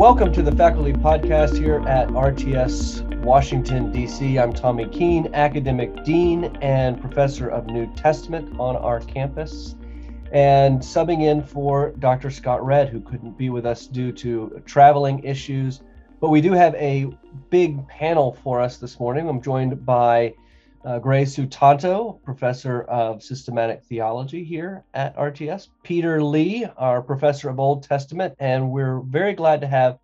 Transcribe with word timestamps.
welcome 0.00 0.32
to 0.32 0.40
the 0.40 0.52
Faculty 0.52 0.94
Podcast 0.94 1.58
here 1.58 1.86
at 1.86 2.08
RTS 2.08 3.22
Washington, 3.22 3.92
D.C. 3.92 4.38
I'm 4.38 4.50
Tommy 4.50 4.88
Keene, 4.88 5.28
Academic 5.34 6.04
Dean 6.04 6.56
and 6.62 6.98
Professor 6.98 7.50
of 7.50 7.66
New 7.66 7.86
Testament 7.96 8.58
on 8.58 8.76
our 8.76 9.00
campus, 9.00 9.76
and 10.32 10.80
subbing 10.80 11.24
in 11.24 11.42
for 11.44 11.92
Dr. 11.98 12.30
Scott 12.30 12.64
Redd, 12.64 12.88
who 12.88 13.02
couldn't 13.02 13.36
be 13.36 13.50
with 13.50 13.66
us 13.66 13.86
due 13.86 14.10
to 14.12 14.62
traveling 14.64 15.22
issues. 15.22 15.82
But 16.18 16.30
we 16.30 16.40
do 16.40 16.52
have 16.52 16.74
a 16.76 17.10
big 17.50 17.86
panel 17.86 18.38
for 18.42 18.58
us 18.58 18.78
this 18.78 18.98
morning. 18.98 19.28
I'm 19.28 19.42
joined 19.42 19.84
by 19.84 20.32
uh, 20.84 20.98
Gray 20.98 21.24
Sutanto, 21.24 22.22
professor 22.22 22.82
of 22.82 23.22
systematic 23.22 23.84
theology 23.84 24.44
here 24.44 24.84
at 24.94 25.16
RTS, 25.16 25.68
Peter 25.82 26.22
Lee, 26.22 26.66
our 26.76 27.02
professor 27.02 27.48
of 27.48 27.60
Old 27.60 27.82
Testament, 27.82 28.34
and 28.38 28.70
we're 28.70 29.00
very 29.00 29.34
glad 29.34 29.60
to 29.60 29.66
have 29.66 29.98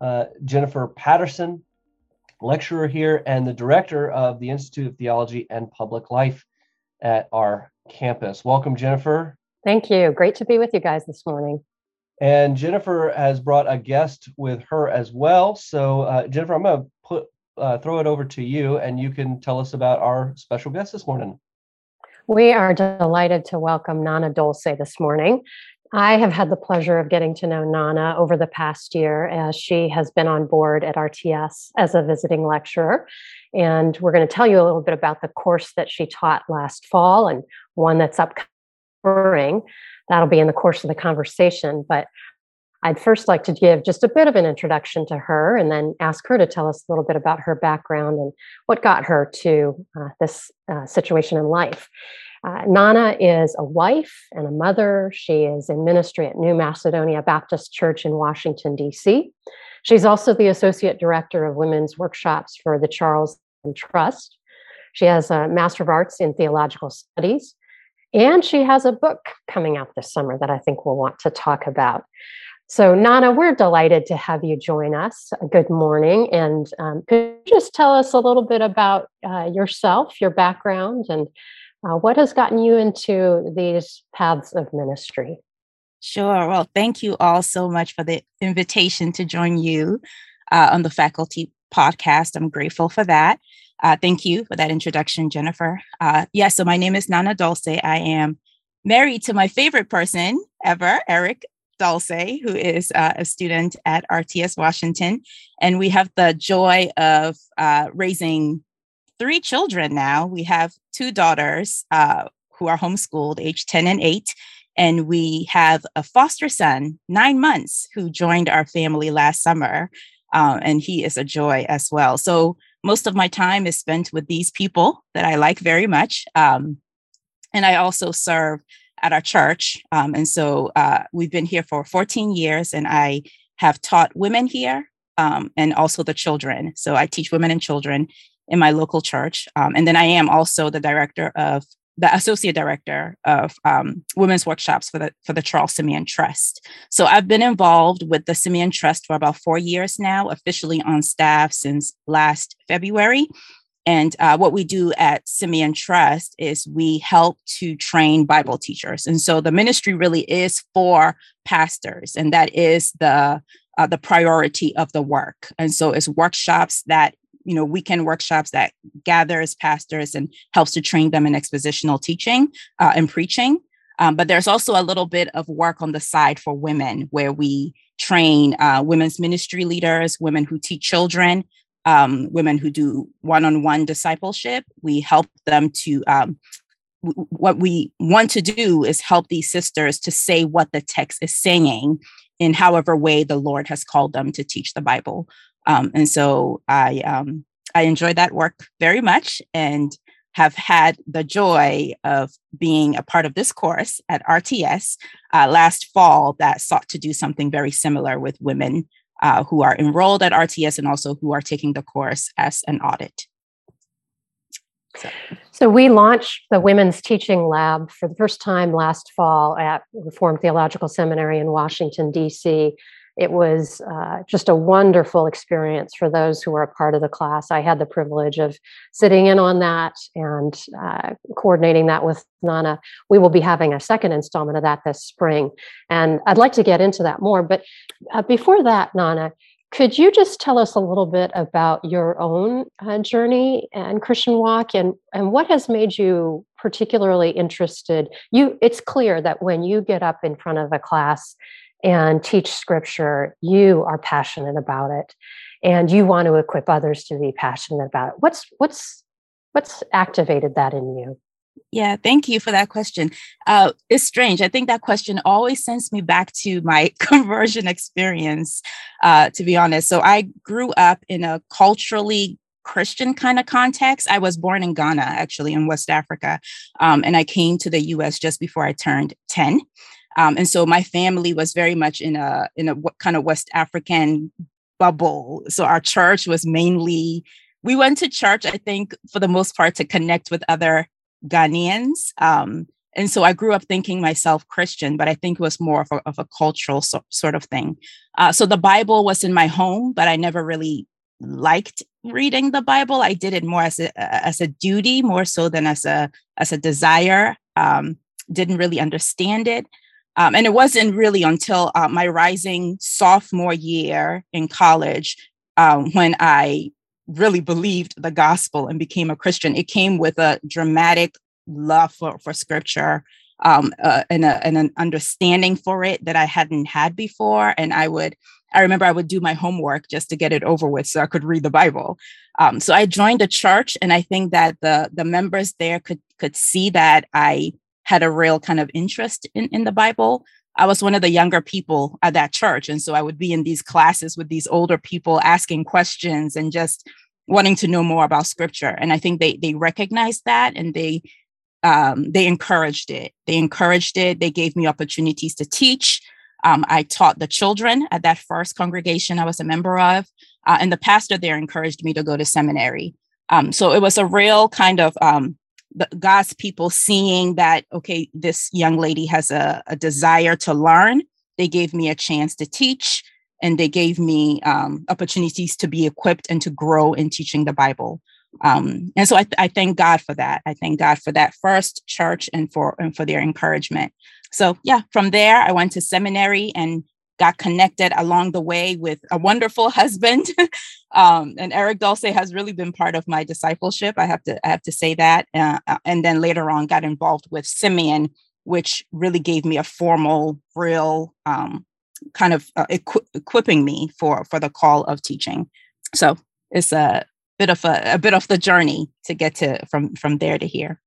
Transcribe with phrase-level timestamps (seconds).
[0.00, 1.64] uh, Jennifer Patterson,
[2.40, 6.44] lecturer here and the director of the Institute of Theology and Public Life
[7.00, 8.44] at our campus.
[8.44, 9.36] Welcome, Jennifer.
[9.64, 10.12] Thank you.
[10.12, 11.64] Great to be with you guys this morning.
[12.20, 15.54] And Jennifer has brought a guest with her as well.
[15.54, 16.90] So, uh, Jennifer, I'm going to
[17.58, 20.92] uh, throw it over to you and you can tell us about our special guest
[20.92, 21.38] this morning.
[22.26, 25.44] We are delighted to welcome Nana Dolce this morning.
[25.92, 29.56] I have had the pleasure of getting to know Nana over the past year as
[29.56, 33.08] she has been on board at RTS as a visiting lecturer.
[33.54, 36.42] And we're going to tell you a little bit about the course that she taught
[36.50, 37.42] last fall and
[37.74, 39.62] one that's upcoming.
[40.10, 41.86] That'll be in the course of the conversation.
[41.88, 42.08] But
[42.82, 45.94] I'd first like to give just a bit of an introduction to her and then
[46.00, 48.32] ask her to tell us a little bit about her background and
[48.66, 51.88] what got her to uh, this uh, situation in life.
[52.46, 55.10] Uh, Nana is a wife and a mother.
[55.12, 59.32] She is in ministry at New Macedonia Baptist Church in Washington, D.C.
[59.82, 63.38] She's also the Associate Director of Women's Workshops for the Charles
[63.74, 64.38] Trust.
[64.92, 67.54] She has a Master of Arts in Theological Studies,
[68.14, 69.18] and she has a book
[69.50, 72.04] coming out this summer that I think we'll want to talk about.
[72.70, 75.32] So, Nana, we're delighted to have you join us.
[75.50, 76.28] Good morning.
[76.32, 81.06] And um, could you just tell us a little bit about uh, yourself, your background,
[81.08, 81.28] and
[81.82, 85.38] uh, what has gotten you into these paths of ministry?
[86.00, 86.46] Sure.
[86.46, 90.02] Well, thank you all so much for the invitation to join you
[90.52, 92.36] uh, on the faculty podcast.
[92.36, 93.40] I'm grateful for that.
[93.82, 95.80] Uh, thank you for that introduction, Jennifer.
[96.02, 97.80] Uh, yeah, so my name is Nana Dolce.
[97.80, 98.36] I am
[98.84, 101.46] married to my favorite person ever, Eric
[101.78, 105.22] Dolce, who is uh, a student at RTS Washington.
[105.60, 108.62] And we have the joy of uh, raising
[109.18, 110.26] three children now.
[110.26, 112.28] We have two daughters uh,
[112.58, 114.34] who are homeschooled, age 10 and 8.
[114.76, 119.90] And we have a foster son, nine months, who joined our family last summer.
[120.32, 122.18] Uh, and he is a joy as well.
[122.18, 126.26] So most of my time is spent with these people that I like very much.
[126.34, 126.78] Um,
[127.52, 128.60] and I also serve
[129.02, 129.82] at our church.
[129.92, 133.22] Um, and so uh, we've been here for 14 years, and I
[133.56, 136.72] have taught women here um, and also the children.
[136.76, 138.08] So I teach women and children
[138.46, 139.46] in my local church.
[139.56, 141.64] Um, and then I am also the director of
[141.98, 146.64] the associate director of um, women's workshops for the for the Charles Simeon Trust.
[146.90, 151.02] So I've been involved with the Simeon Trust for about four years now, officially on
[151.02, 153.26] staff since last February.
[153.88, 159.06] And uh, what we do at Simeon Trust is we help to train Bible teachers.
[159.06, 161.16] And so the ministry really is for
[161.46, 163.40] pastors, and that is the
[163.78, 165.50] uh, the priority of the work.
[165.56, 168.72] And so it's workshops that you know weekend workshops that
[169.04, 172.48] gathers pastors and helps to train them in expositional teaching
[172.78, 173.58] uh, and preaching.
[173.98, 177.32] Um, but there's also a little bit of work on the side for women where
[177.32, 181.42] we train uh, women's ministry leaders, women who teach children,
[181.88, 184.62] um, women who do one-on-one discipleship.
[184.82, 186.38] We help them to um,
[187.02, 191.22] w- what we want to do is help these sisters to say what the text
[191.22, 191.98] is saying
[192.38, 195.30] in however way the Lord has called them to teach the Bible.
[195.66, 199.90] Um, and so I um, I enjoy that work very much and
[200.32, 204.98] have had the joy of being a part of this course at RTS
[205.32, 208.86] uh, last fall that sought to do something very similar with women
[209.20, 212.80] uh, who are enrolled at RTS and also who are taking the course as an
[212.80, 213.26] audit.
[214.96, 215.10] So.
[215.52, 215.68] so.
[215.68, 220.88] we launched the Women's Teaching Lab for the first time last fall at Reformed Theological
[220.88, 222.74] Seminary in Washington, D.C
[223.18, 227.08] it was uh, just a wonderful experience for those who were a part of the
[227.08, 227.50] class.
[227.50, 228.56] I had the privilege of
[228.92, 232.80] sitting in on that and uh, coordinating that with Nana.
[233.10, 235.50] We will be having a second installment of that this spring,
[235.90, 237.42] and I'd like to get into that more.
[237.42, 237.64] But
[238.12, 239.32] uh, before that, Nana,
[239.70, 244.34] could you just tell us a little bit about your own uh, journey and Christian
[244.34, 248.08] walk, and and what has made you particularly interested?
[248.30, 251.36] You, it's clear that when you get up in front of a class
[251.82, 255.14] and teach scripture, you are passionate about it
[255.62, 258.14] and you want to equip others to be passionate about it.
[258.18, 259.02] What's what's
[259.52, 261.18] what's activated that in you?
[261.70, 263.10] Yeah, thank you for that question.
[263.46, 264.40] Uh, it's strange.
[264.40, 268.62] I think that question always sends me back to my conversion experience,
[269.02, 269.88] uh, to be honest.
[269.88, 274.10] So I grew up in a culturally Christian kind of context.
[274.10, 276.38] I was born in Ghana, actually, in West Africa.
[276.80, 279.60] Um, and I came to the US just before I turned 10.
[280.18, 283.48] Um, and so my family was very much in a in a kind of West
[283.54, 284.32] African
[284.78, 285.44] bubble.
[285.48, 287.24] So our church was mainly
[287.62, 290.88] we went to church, I think, for the most part, to connect with other
[291.26, 292.12] Ghanaians.
[292.18, 295.82] Um, and so I grew up thinking myself Christian, but I think it was more
[295.82, 297.76] of a, of a cultural so, sort of thing.
[298.16, 300.86] Uh, so the Bible was in my home, but I never really
[301.20, 303.02] liked reading the Bible.
[303.02, 306.52] I did it more as a as a duty, more so than as a as
[306.52, 307.36] a desire.
[307.54, 307.98] Um,
[308.32, 309.66] didn't really understand it.
[310.18, 315.16] Um, and it wasn't really until uh, my rising sophomore year in college
[315.56, 316.72] um, when I
[317.06, 319.56] really believed the gospel and became a Christian.
[319.56, 321.14] It came with a dramatic
[321.46, 323.04] love for, for scripture
[323.44, 327.54] um, uh, and, a, and an understanding for it that I hadn't had before.
[327.56, 328.16] And I would,
[328.52, 331.06] I remember I would do my homework just to get it over with so I
[331.06, 331.96] could read the Bible.
[332.40, 336.00] Um, so I joined a church, and I think that the the members there could
[336.18, 337.52] could see that I
[337.88, 340.22] had a real kind of interest in, in the Bible.
[340.56, 342.68] I was one of the younger people at that church.
[342.68, 346.52] And so I would be in these classes with these older people asking questions and
[346.52, 346.86] just
[347.28, 348.76] wanting to know more about scripture.
[348.78, 351.00] And I think they they recognized that and they
[351.62, 353.12] um, they encouraged it.
[353.26, 354.20] They encouraged it.
[354.20, 356.02] They gave me opportunities to teach.
[356.44, 360.06] Um, I taught the children at that first congregation I was a member of.
[360.46, 362.94] Uh, and the pastor there encouraged me to go to seminary.
[363.30, 365.37] Um, so it was a real kind of um,
[365.74, 371.02] the God's people seeing that, okay, this young lady has a, a desire to learn.
[371.36, 373.04] They gave me a chance to teach
[373.42, 377.52] and they gave me um, opportunities to be equipped and to grow in teaching the
[377.52, 378.00] Bible.
[378.42, 380.42] Um, and so I, I, thank God for that.
[380.46, 383.92] I thank God for that first church and for and for their encouragement.
[384.32, 386.84] So yeah, from there I went to seminary and
[387.18, 390.26] got connected along the way with a wonderful husband.
[390.94, 393.94] um, and Eric Dolce has really been part of my discipleship.
[393.98, 395.26] I have to I have to say that.
[395.34, 398.10] Uh, uh, and then later on, got involved with Simeon,
[398.44, 401.66] which really gave me a formal, real um,
[402.14, 405.48] kind of uh, equi- equipping me for for the call of teaching.
[405.94, 406.16] So
[406.50, 407.04] it's a
[407.38, 410.46] bit of a, a bit of the journey to get to from from there to
[410.46, 410.80] here.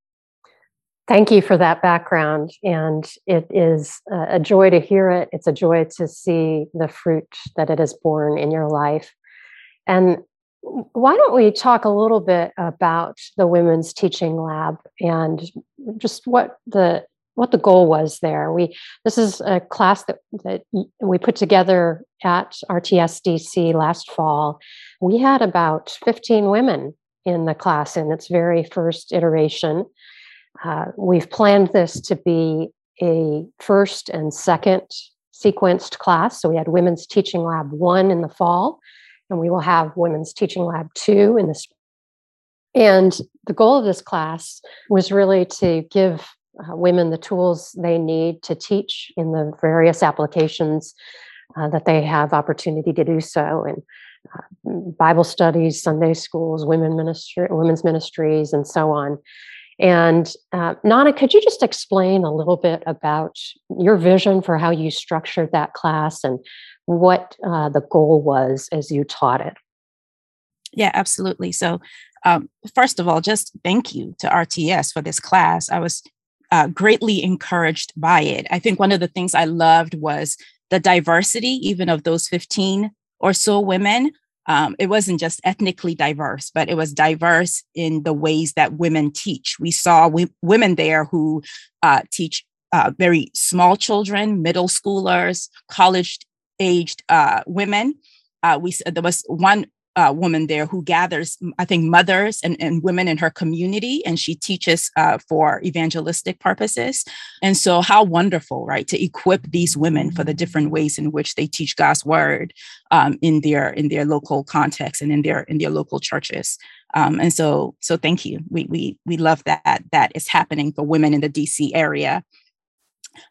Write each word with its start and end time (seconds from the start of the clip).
Thank 1.07 1.31
you 1.31 1.41
for 1.41 1.57
that 1.57 1.81
background. 1.81 2.51
And 2.63 3.11
it 3.25 3.47
is 3.49 4.01
a 4.11 4.39
joy 4.39 4.69
to 4.69 4.79
hear 4.79 5.09
it. 5.09 5.29
It's 5.31 5.47
a 5.47 5.51
joy 5.51 5.85
to 5.97 6.07
see 6.07 6.65
the 6.73 6.87
fruit 6.87 7.27
that 7.55 7.69
it 7.69 7.79
has 7.79 7.93
borne 7.93 8.37
in 8.37 8.51
your 8.51 8.69
life. 8.69 9.13
And 9.87 10.19
why 10.61 11.15
don't 11.15 11.33
we 11.33 11.51
talk 11.51 11.85
a 11.85 11.89
little 11.89 12.19
bit 12.19 12.53
about 12.57 13.17
the 13.35 13.47
Women's 13.47 13.93
Teaching 13.93 14.37
Lab 14.37 14.77
and 14.99 15.41
just 15.97 16.27
what 16.27 16.57
the 16.67 17.03
what 17.35 17.51
the 17.51 17.57
goal 17.57 17.87
was 17.87 18.19
there. 18.21 18.51
We 18.51 18.77
this 19.03 19.17
is 19.17 19.41
a 19.41 19.59
class 19.59 20.03
that 20.03 20.19
that 20.43 20.61
we 21.01 21.17
put 21.17 21.35
together 21.35 22.03
at 22.23 22.57
RTSDC 22.69 23.73
last 23.73 24.11
fall. 24.11 24.59
We 24.99 25.17
had 25.17 25.41
about 25.41 25.97
15 26.05 26.49
women 26.49 26.93
in 27.25 27.45
the 27.45 27.55
class 27.55 27.97
in 27.97 28.11
its 28.11 28.27
very 28.27 28.63
first 28.63 29.11
iteration. 29.11 29.85
Uh, 30.63 30.85
we've 30.97 31.29
planned 31.29 31.69
this 31.73 31.99
to 32.01 32.15
be 32.15 32.69
a 33.01 33.45
first 33.59 34.09
and 34.09 34.33
second 34.33 34.83
sequenced 35.33 35.97
class. 35.97 36.41
So 36.41 36.49
we 36.49 36.57
had 36.57 36.67
Women's 36.67 37.07
Teaching 37.07 37.41
Lab 37.41 37.71
1 37.71 38.11
in 38.11 38.21
the 38.21 38.29
fall, 38.29 38.79
and 39.29 39.39
we 39.39 39.49
will 39.49 39.59
have 39.59 39.95
Women's 39.95 40.33
Teaching 40.33 40.63
Lab 40.63 40.93
2 40.93 41.37
in 41.37 41.47
the 41.47 41.55
spring. 41.55 41.77
And 42.73 43.17
the 43.47 43.53
goal 43.53 43.77
of 43.77 43.85
this 43.85 44.01
class 44.01 44.61
was 44.89 45.11
really 45.11 45.45
to 45.45 45.83
give 45.91 46.27
uh, 46.59 46.75
women 46.75 47.09
the 47.09 47.17
tools 47.17 47.75
they 47.81 47.97
need 47.97 48.43
to 48.43 48.55
teach 48.55 49.11
in 49.17 49.31
the 49.31 49.51
various 49.61 50.03
applications 50.03 50.93
uh, 51.57 51.69
that 51.69 51.85
they 51.85 52.01
have 52.01 52.33
opportunity 52.33 52.93
to 52.93 53.03
do 53.03 53.19
so 53.19 53.65
in 53.65 53.81
uh, 54.35 54.91
Bible 54.97 55.23
studies, 55.23 55.81
Sunday 55.81 56.13
schools, 56.13 56.65
women 56.65 56.95
ministry, 56.95 57.47
women's 57.49 57.83
ministries, 57.83 58.53
and 58.53 58.67
so 58.67 58.91
on. 58.91 59.17
And 59.81 60.31
uh, 60.53 60.75
Nana, 60.83 61.11
could 61.11 61.33
you 61.33 61.41
just 61.41 61.63
explain 61.63 62.23
a 62.23 62.33
little 62.33 62.55
bit 62.55 62.83
about 62.85 63.37
your 63.79 63.97
vision 63.97 64.43
for 64.43 64.59
how 64.59 64.69
you 64.69 64.91
structured 64.91 65.51
that 65.51 65.73
class 65.73 66.23
and 66.23 66.39
what 66.85 67.35
uh, 67.43 67.69
the 67.69 67.81
goal 67.81 68.21
was 68.21 68.69
as 68.71 68.91
you 68.91 69.03
taught 69.03 69.41
it? 69.41 69.55
Yeah, 70.71 70.91
absolutely. 70.93 71.51
So, 71.51 71.81
um, 72.23 72.47
first 72.75 72.99
of 72.99 73.07
all, 73.07 73.21
just 73.21 73.53
thank 73.63 73.95
you 73.95 74.15
to 74.19 74.27
RTS 74.27 74.93
for 74.93 75.01
this 75.01 75.19
class. 75.19 75.69
I 75.69 75.79
was 75.79 76.03
uh, 76.51 76.67
greatly 76.67 77.23
encouraged 77.23 77.93
by 77.97 78.21
it. 78.21 78.45
I 78.51 78.59
think 78.59 78.79
one 78.79 78.91
of 78.91 78.99
the 78.99 79.07
things 79.07 79.33
I 79.33 79.45
loved 79.45 79.95
was 79.95 80.37
the 80.69 80.79
diversity, 80.79 81.59
even 81.67 81.89
of 81.89 82.03
those 82.03 82.27
15 82.27 82.91
or 83.19 83.33
so 83.33 83.59
women 83.59 84.11
um, 84.47 84.75
it 84.79 84.87
wasn't 84.87 85.19
just 85.19 85.39
ethnically 85.43 85.95
diverse, 85.95 86.51
but 86.53 86.69
it 86.69 86.75
was 86.75 86.93
diverse 86.93 87.63
in 87.75 88.03
the 88.03 88.13
ways 88.13 88.53
that 88.53 88.73
women 88.73 89.11
teach. 89.11 89.57
We 89.59 89.71
saw 89.71 90.03
w- 90.03 90.29
women 90.41 90.75
there 90.75 91.05
who 91.05 91.43
uh, 91.83 92.01
teach 92.11 92.45
uh, 92.73 92.91
very 92.97 93.31
small 93.33 93.75
children, 93.75 94.41
middle 94.41 94.67
schoolers, 94.67 95.49
college 95.69 96.19
aged 96.59 97.03
uh, 97.09 97.43
women. 97.45 97.95
Uh, 98.43 98.57
we 98.61 98.73
there 98.85 99.03
was 99.03 99.23
one 99.27 99.65
uh, 99.95 100.13
woman 100.15 100.47
there 100.47 100.65
who 100.65 100.83
gathers, 100.83 101.37
I 101.57 101.65
think, 101.65 101.83
mothers 101.83 102.39
and, 102.43 102.55
and 102.61 102.81
women 102.81 103.07
in 103.07 103.17
her 103.17 103.29
community, 103.29 104.05
and 104.05 104.19
she 104.19 104.35
teaches 104.35 104.89
uh, 104.95 105.17
for 105.27 105.61
evangelistic 105.63 106.39
purposes. 106.39 107.03
And 107.41 107.57
so, 107.57 107.81
how 107.81 108.03
wonderful, 108.03 108.65
right, 108.65 108.87
to 108.87 109.03
equip 109.03 109.51
these 109.51 109.75
women 109.75 110.11
for 110.11 110.23
the 110.23 110.33
different 110.33 110.71
ways 110.71 110.97
in 110.97 111.11
which 111.11 111.35
they 111.35 111.47
teach 111.47 111.75
God's 111.75 112.05
word 112.05 112.53
um, 112.91 113.17
in 113.21 113.41
their 113.41 113.69
in 113.69 113.89
their 113.89 114.05
local 114.05 114.43
context 114.43 115.01
and 115.01 115.11
in 115.11 115.23
their 115.23 115.41
in 115.43 115.57
their 115.57 115.69
local 115.69 115.99
churches. 115.99 116.57
Um, 116.93 117.19
and 117.19 117.33
so, 117.33 117.75
so 117.81 117.97
thank 117.97 118.25
you. 118.25 118.39
We 118.49 118.65
we 118.69 118.97
we 119.05 119.17
love 119.17 119.43
that 119.43 119.83
that 119.91 120.11
is 120.15 120.27
happening 120.27 120.71
for 120.71 120.85
women 120.85 121.13
in 121.13 121.21
the 121.21 121.29
DC 121.29 121.71
area. 121.73 122.23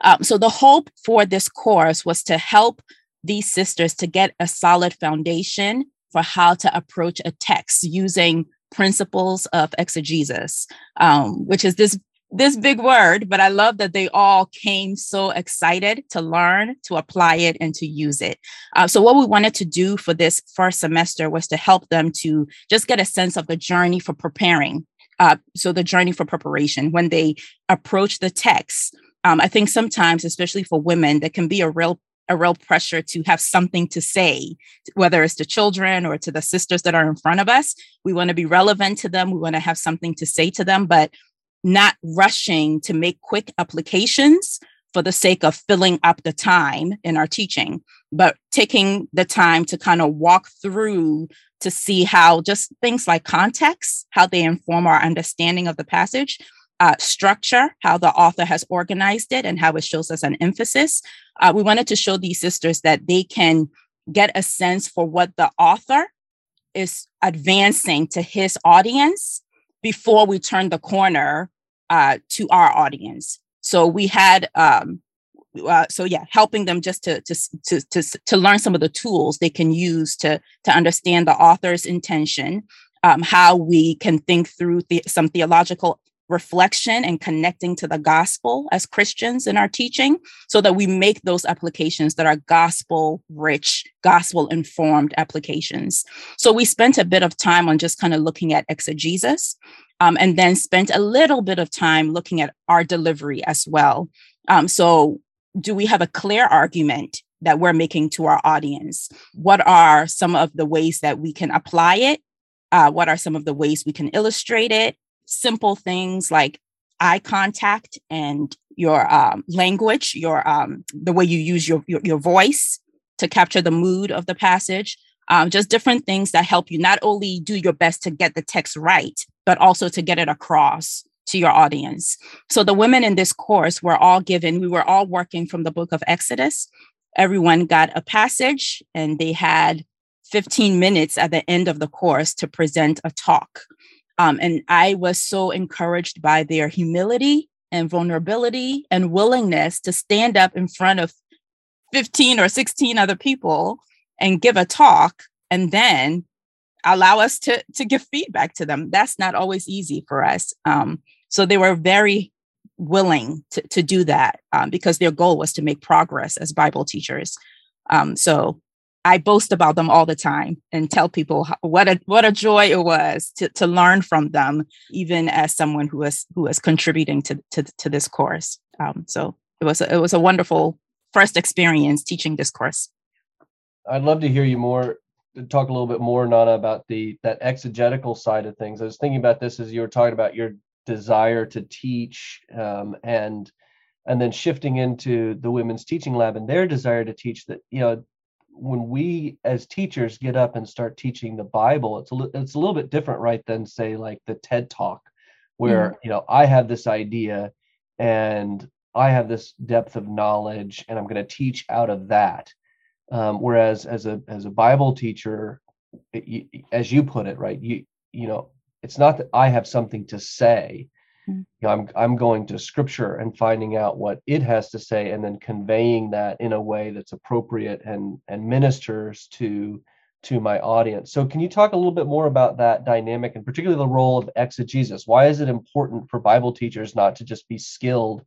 Um, 0.02 0.22
so 0.22 0.36
the 0.36 0.50
hope 0.50 0.90
for 1.04 1.24
this 1.24 1.48
course 1.48 2.04
was 2.04 2.22
to 2.24 2.36
help 2.36 2.82
these 3.24 3.50
sisters 3.50 3.94
to 3.94 4.06
get 4.06 4.34
a 4.40 4.46
solid 4.46 4.94
foundation 4.94 5.84
for 6.12 6.22
how 6.22 6.54
to 6.54 6.76
approach 6.76 7.20
a 7.24 7.32
text 7.32 7.84
using 7.84 8.46
principles 8.70 9.46
of 9.46 9.74
exegesis, 9.78 10.66
um, 10.98 11.46
which 11.46 11.64
is 11.64 11.74
this 11.76 11.98
this 12.32 12.56
big 12.56 12.78
word, 12.78 13.28
but 13.28 13.40
I 13.40 13.48
love 13.48 13.78
that 13.78 13.92
they 13.92 14.08
all 14.10 14.46
came 14.46 14.94
so 14.94 15.30
excited 15.30 16.08
to 16.10 16.20
learn, 16.20 16.76
to 16.84 16.94
apply 16.94 17.36
it, 17.36 17.56
and 17.60 17.74
to 17.74 17.86
use 17.86 18.22
it. 18.22 18.38
Uh, 18.76 18.86
so, 18.86 19.02
what 19.02 19.16
we 19.16 19.26
wanted 19.26 19.54
to 19.54 19.64
do 19.64 19.96
for 19.96 20.14
this 20.14 20.40
first 20.54 20.78
semester 20.78 21.28
was 21.28 21.48
to 21.48 21.56
help 21.56 21.88
them 21.88 22.12
to 22.18 22.46
just 22.70 22.86
get 22.86 23.00
a 23.00 23.04
sense 23.04 23.36
of 23.36 23.48
the 23.48 23.56
journey 23.56 23.98
for 23.98 24.12
preparing 24.14 24.86
Uh, 25.18 25.36
so 25.54 25.70
the 25.70 25.84
journey 25.84 26.12
for 26.12 26.24
preparation, 26.24 26.92
when 26.92 27.10
they 27.10 27.34
approach 27.68 28.20
the 28.20 28.30
text, 28.30 28.96
um, 29.22 29.38
I 29.38 29.48
think 29.48 29.68
sometimes, 29.68 30.24
especially 30.24 30.64
for 30.64 30.80
women, 30.80 31.20
there 31.20 31.28
can 31.28 31.46
be 31.46 31.60
a 31.60 31.68
real 31.68 32.00
a 32.30 32.36
real 32.36 32.54
pressure 32.54 33.02
to 33.02 33.22
have 33.24 33.40
something 33.40 33.88
to 33.88 34.00
say, 34.00 34.56
whether 34.94 35.22
it's 35.22 35.34
to 35.34 35.44
children 35.44 36.06
or 36.06 36.16
to 36.16 36.30
the 36.30 36.40
sisters 36.40 36.82
that 36.82 36.94
are 36.94 37.06
in 37.06 37.16
front 37.16 37.40
of 37.40 37.48
us. 37.48 37.74
We 38.04 38.12
want 38.14 38.28
to 38.28 38.34
be 38.34 38.46
relevant 38.46 38.98
to 38.98 39.08
them. 39.08 39.30
We 39.30 39.40
want 39.40 39.56
to 39.56 39.60
have 39.60 39.76
something 39.76 40.14
to 40.14 40.24
say 40.24 40.48
to 40.50 40.64
them, 40.64 40.86
but 40.86 41.10
not 41.62 41.96
rushing 42.02 42.80
to 42.82 42.94
make 42.94 43.20
quick 43.20 43.52
applications 43.58 44.60
for 44.94 45.02
the 45.02 45.12
sake 45.12 45.44
of 45.44 45.54
filling 45.68 46.00
up 46.02 46.22
the 46.22 46.32
time 46.32 46.94
in 47.04 47.16
our 47.16 47.26
teaching, 47.26 47.82
but 48.12 48.36
taking 48.50 49.08
the 49.12 49.24
time 49.24 49.64
to 49.66 49.76
kind 49.76 50.00
of 50.00 50.14
walk 50.14 50.48
through 50.62 51.28
to 51.60 51.70
see 51.70 52.04
how 52.04 52.40
just 52.40 52.72
things 52.80 53.06
like 53.06 53.24
context, 53.24 54.06
how 54.10 54.26
they 54.26 54.42
inform 54.42 54.86
our 54.86 55.00
understanding 55.00 55.68
of 55.68 55.76
the 55.76 55.84
passage, 55.84 56.38
uh, 56.80 56.94
structure, 56.98 57.76
how 57.80 57.98
the 57.98 58.08
author 58.08 58.44
has 58.44 58.64
organized 58.70 59.32
it, 59.32 59.44
and 59.44 59.60
how 59.60 59.72
it 59.72 59.84
shows 59.84 60.10
us 60.10 60.22
an 60.22 60.34
emphasis. 60.36 61.02
Uh, 61.40 61.52
we 61.54 61.62
wanted 61.62 61.86
to 61.86 61.96
show 61.96 62.16
these 62.16 62.40
sisters 62.40 62.80
that 62.80 63.06
they 63.06 63.22
can 63.22 63.68
get 64.10 64.30
a 64.34 64.42
sense 64.42 64.88
for 64.88 65.06
what 65.06 65.36
the 65.36 65.50
author 65.58 66.06
is 66.74 67.06
advancing 67.22 68.06
to 68.08 68.22
his 68.22 68.58
audience 68.64 69.42
before 69.82 70.26
we 70.26 70.38
turn 70.38 70.70
the 70.70 70.78
corner 70.78 71.50
uh, 71.90 72.18
to 72.28 72.48
our 72.48 72.74
audience. 72.76 73.40
So 73.60 73.86
we 73.86 74.06
had, 74.06 74.48
um, 74.54 75.00
uh, 75.66 75.86
so 75.90 76.04
yeah, 76.04 76.24
helping 76.30 76.64
them 76.64 76.80
just 76.80 77.04
to, 77.04 77.20
to 77.22 77.34
to 77.66 77.80
to 77.90 78.02
to 78.26 78.36
learn 78.36 78.58
some 78.58 78.74
of 78.74 78.80
the 78.80 78.88
tools 78.88 79.38
they 79.38 79.50
can 79.50 79.72
use 79.72 80.16
to 80.16 80.40
to 80.64 80.70
understand 80.70 81.26
the 81.26 81.32
author's 81.32 81.84
intention, 81.84 82.62
um, 83.02 83.22
how 83.22 83.56
we 83.56 83.96
can 83.96 84.18
think 84.18 84.48
through 84.48 84.82
the, 84.88 85.02
some 85.06 85.28
theological 85.28 85.98
reflection 86.30 87.04
and 87.04 87.20
connecting 87.20 87.76
to 87.76 87.88
the 87.88 87.98
gospel 87.98 88.68
as 88.72 88.86
Christians 88.86 89.46
in 89.46 89.56
our 89.56 89.68
teaching 89.68 90.18
so 90.48 90.60
that 90.60 90.76
we 90.76 90.86
make 90.86 91.20
those 91.22 91.44
applications 91.44 92.14
that 92.14 92.26
are 92.26 92.36
gospel 92.36 93.22
rich, 93.28 93.84
gospel 94.02 94.46
informed 94.48 95.12
applications. 95.16 96.04
So 96.38 96.52
we 96.52 96.64
spent 96.64 96.96
a 96.96 97.04
bit 97.04 97.22
of 97.22 97.36
time 97.36 97.68
on 97.68 97.78
just 97.78 97.98
kind 97.98 98.14
of 98.14 98.20
looking 98.20 98.54
at 98.54 98.64
exegesis 98.68 99.56
um, 100.00 100.16
and 100.18 100.38
then 100.38 100.56
spent 100.56 100.90
a 100.94 100.98
little 100.98 101.42
bit 101.42 101.58
of 101.58 101.70
time 101.70 102.12
looking 102.12 102.40
at 102.40 102.54
our 102.68 102.84
delivery 102.84 103.44
as 103.44 103.66
well. 103.68 104.08
Um, 104.48 104.66
so, 104.68 105.20
do 105.60 105.74
we 105.74 105.86
have 105.86 106.00
a 106.00 106.06
clear 106.06 106.46
argument 106.46 107.22
that 107.42 107.58
we're 107.58 107.72
making 107.72 108.10
to 108.10 108.26
our 108.26 108.40
audience? 108.44 109.08
What 109.34 109.66
are 109.66 110.06
some 110.06 110.36
of 110.36 110.52
the 110.54 110.64
ways 110.64 111.00
that 111.00 111.18
we 111.18 111.32
can 111.32 111.50
apply 111.50 111.96
it? 111.96 112.20
Uh, 112.72 112.90
what 112.90 113.08
are 113.08 113.16
some 113.16 113.34
of 113.34 113.44
the 113.44 113.54
ways 113.54 113.84
we 113.84 113.92
can 113.92 114.08
illustrate 114.08 114.70
it? 114.70 114.96
Simple 115.30 115.76
things 115.76 116.30
like 116.30 116.60
eye 116.98 117.18
contact 117.18 117.98
and 118.10 118.56
your 118.76 119.12
um, 119.12 119.44
language, 119.48 120.14
your 120.14 120.46
um, 120.48 120.84
the 120.92 121.12
way 121.12 121.24
you 121.24 121.38
use 121.38 121.68
your, 121.68 121.82
your, 121.86 122.00
your 122.02 122.18
voice 122.18 122.80
to 123.18 123.28
capture 123.28 123.62
the 123.62 123.70
mood 123.70 124.10
of 124.10 124.26
the 124.26 124.34
passage. 124.34 124.98
Um, 125.28 125.48
just 125.48 125.70
different 125.70 126.06
things 126.06 126.32
that 126.32 126.44
help 126.44 126.70
you 126.70 126.78
not 126.78 126.98
only 127.02 127.40
do 127.40 127.54
your 127.54 127.72
best 127.72 128.02
to 128.02 128.10
get 128.10 128.34
the 128.34 128.42
text 128.42 128.76
right, 128.76 129.18
but 129.46 129.58
also 129.58 129.88
to 129.88 130.02
get 130.02 130.18
it 130.18 130.28
across 130.28 131.04
to 131.26 131.38
your 131.38 131.50
audience. 131.50 132.16
So 132.50 132.64
the 132.64 132.74
women 132.74 133.04
in 133.04 133.14
this 133.14 133.32
course 133.32 133.82
were 133.82 133.96
all 133.96 134.20
given. 134.20 134.60
We 134.60 134.66
were 134.66 134.82
all 134.82 135.06
working 135.06 135.46
from 135.46 135.62
the 135.62 135.70
book 135.70 135.92
of 135.92 136.02
Exodus. 136.06 136.68
Everyone 137.16 137.66
got 137.66 137.90
a 137.94 138.02
passage, 138.02 138.82
and 138.94 139.18
they 139.18 139.32
had 139.32 139.84
15 140.24 140.78
minutes 140.78 141.18
at 141.18 141.30
the 141.30 141.48
end 141.48 141.68
of 141.68 141.78
the 141.78 141.88
course 141.88 142.34
to 142.34 142.48
present 142.48 143.00
a 143.04 143.10
talk. 143.10 143.60
Um, 144.20 144.38
and 144.38 144.62
I 144.68 144.94
was 144.96 145.18
so 145.18 145.50
encouraged 145.50 146.20
by 146.20 146.42
their 146.42 146.68
humility 146.68 147.48
and 147.72 147.88
vulnerability 147.88 148.84
and 148.90 149.12
willingness 149.12 149.80
to 149.80 149.92
stand 149.92 150.36
up 150.36 150.54
in 150.54 150.68
front 150.68 151.00
of 151.00 151.14
15 151.94 152.38
or 152.38 152.50
16 152.50 152.98
other 152.98 153.16
people 153.16 153.78
and 154.20 154.42
give 154.42 154.58
a 154.58 154.66
talk 154.66 155.22
and 155.50 155.72
then 155.72 156.26
allow 156.84 157.18
us 157.18 157.38
to, 157.38 157.64
to 157.76 157.86
give 157.86 158.06
feedback 158.12 158.52
to 158.56 158.66
them. 158.66 158.90
That's 158.90 159.18
not 159.18 159.34
always 159.34 159.66
easy 159.66 160.04
for 160.06 160.22
us. 160.22 160.52
Um, 160.66 161.00
so 161.30 161.46
they 161.46 161.56
were 161.56 161.74
very 161.74 162.30
willing 162.76 163.42
to, 163.52 163.62
to 163.68 163.82
do 163.82 164.04
that 164.04 164.40
um, 164.52 164.68
because 164.68 164.98
their 164.98 165.12
goal 165.12 165.38
was 165.38 165.54
to 165.54 165.62
make 165.62 165.80
progress 165.80 166.36
as 166.36 166.52
Bible 166.52 166.84
teachers. 166.84 167.38
Um, 167.88 168.16
so 168.16 168.60
I 169.04 169.18
boast 169.18 169.52
about 169.52 169.76
them 169.76 169.88
all 169.88 170.04
the 170.04 170.16
time 170.16 170.60
and 170.72 170.90
tell 170.90 171.08
people 171.08 171.48
what 171.62 171.88
a 171.88 172.00
what 172.06 172.24
a 172.24 172.32
joy 172.32 172.70
it 172.70 172.84
was 172.84 173.32
to 173.36 173.48
to 173.50 173.66
learn 173.66 174.02
from 174.02 174.30
them, 174.30 174.66
even 174.90 175.28
as 175.28 175.56
someone 175.56 175.88
who 175.88 176.02
is 176.02 176.26
who 176.34 176.46
is 176.46 176.58
contributing 176.58 177.22
to 177.22 177.42
to, 177.52 177.62
to 177.78 177.88
this 177.88 178.08
course. 178.08 178.58
Um, 178.78 179.04
so 179.08 179.36
it 179.60 179.64
was 179.64 179.80
a, 179.80 179.94
it 179.94 179.98
was 179.98 180.12
a 180.12 180.20
wonderful 180.20 180.78
first 181.12 181.36
experience 181.36 182.04
teaching 182.04 182.36
this 182.36 182.50
course. 182.50 182.90
I'd 183.90 184.02
love 184.02 184.20
to 184.20 184.28
hear 184.28 184.44
you 184.44 184.58
more 184.58 184.98
talk 185.48 185.68
a 185.68 185.72
little 185.72 185.86
bit 185.86 186.00
more, 186.00 186.26
Nana, 186.26 186.52
about 186.52 186.86
the 186.88 187.18
that 187.22 187.38
exegetical 187.40 188.14
side 188.14 188.46
of 188.46 188.56
things. 188.56 188.80
I 188.80 188.84
was 188.84 188.96
thinking 188.96 189.18
about 189.18 189.40
this 189.40 189.60
as 189.60 189.72
you 189.72 189.80
were 189.80 189.88
talking 189.88 190.12
about 190.12 190.34
your 190.34 190.52
desire 190.86 191.46
to 191.46 191.62
teach 191.62 192.40
um, 192.56 192.96
and 193.02 193.50
and 194.06 194.20
then 194.20 194.32
shifting 194.32 194.76
into 194.76 195.34
the 195.34 195.50
women's 195.50 195.84
teaching 195.84 196.14
lab 196.14 196.36
and 196.36 196.48
their 196.48 196.66
desire 196.66 197.04
to 197.04 197.12
teach 197.12 197.46
that 197.46 197.60
you 197.70 197.80
know 197.80 198.04
when 198.52 198.88
we 198.88 199.38
as 199.44 199.66
teachers 199.66 200.18
get 200.18 200.36
up 200.36 200.56
and 200.56 200.68
start 200.68 200.96
teaching 200.96 201.36
the 201.36 201.44
bible 201.44 201.98
it's 201.98 202.12
a, 202.12 202.28
it's 202.34 202.54
a 202.54 202.58
little 202.58 202.74
bit 202.74 202.90
different 202.90 203.20
right 203.20 203.44
than 203.46 203.64
say 203.64 203.96
like 203.96 204.20
the 204.26 204.34
ted 204.34 204.68
talk 204.68 205.02
where 205.56 205.90
mm. 205.90 205.94
you 206.04 206.10
know 206.10 206.24
i 206.28 206.44
have 206.44 206.68
this 206.68 206.86
idea 206.86 207.52
and 207.98 208.68
i 208.94 209.10
have 209.10 209.28
this 209.28 209.52
depth 209.52 209.96
of 209.96 210.08
knowledge 210.08 210.84
and 210.88 210.98
i'm 210.98 211.06
going 211.06 211.14
to 211.14 211.36
teach 211.36 211.64
out 211.68 211.90
of 211.90 212.08
that 212.08 212.52
um, 213.12 213.40
whereas 213.40 213.86
as 213.86 214.06
a 214.06 214.20
as 214.28 214.44
a 214.44 214.50
bible 214.50 214.94
teacher 214.94 215.60
it, 216.12 216.64
as 216.72 216.90
you 216.92 217.02
put 217.02 217.26
it 217.26 217.38
right 217.38 217.60
you 217.60 217.84
you 218.12 218.26
know 218.26 218.50
it's 218.82 218.98
not 218.98 219.18
that 219.18 219.28
i 219.32 219.48
have 219.48 219.66
something 219.66 220.06
to 220.06 220.18
say 220.18 220.88
you 221.38 221.44
know, 221.62 221.68
I'm 221.68 221.88
I'm 221.96 222.16
going 222.16 222.46
to 222.48 222.58
scripture 222.58 223.16
and 223.16 223.36
finding 223.36 223.76
out 223.76 223.98
what 223.98 224.20
it 224.26 224.42
has 224.42 224.70
to 224.70 224.78
say 224.78 225.10
and 225.10 225.22
then 225.22 225.38
conveying 225.38 226.10
that 226.10 226.36
in 226.40 226.52
a 226.52 226.60
way 226.60 226.90
that's 226.90 227.12
appropriate 227.12 227.82
and 227.84 228.18
and 228.28 228.46
ministers 228.46 229.26
to 229.32 229.82
to 230.22 230.40
my 230.40 230.60
audience. 230.60 231.12
So 231.12 231.24
can 231.24 231.40
you 231.40 231.48
talk 231.48 231.72
a 231.72 231.76
little 231.76 231.92
bit 231.92 232.06
more 232.06 232.26
about 232.26 232.58
that 232.58 232.84
dynamic 232.84 233.36
and 233.36 233.44
particularly 233.44 233.78
the 233.78 233.88
role 233.88 234.18
of 234.18 234.30
exegesis? 234.36 235.06
Why 235.06 235.28
is 235.28 235.40
it 235.40 235.48
important 235.48 236.10
for 236.10 236.20
Bible 236.20 236.52
teachers 236.52 236.94
not 236.94 237.16
to 237.16 237.24
just 237.24 237.48
be 237.48 237.56
skilled 237.56 238.22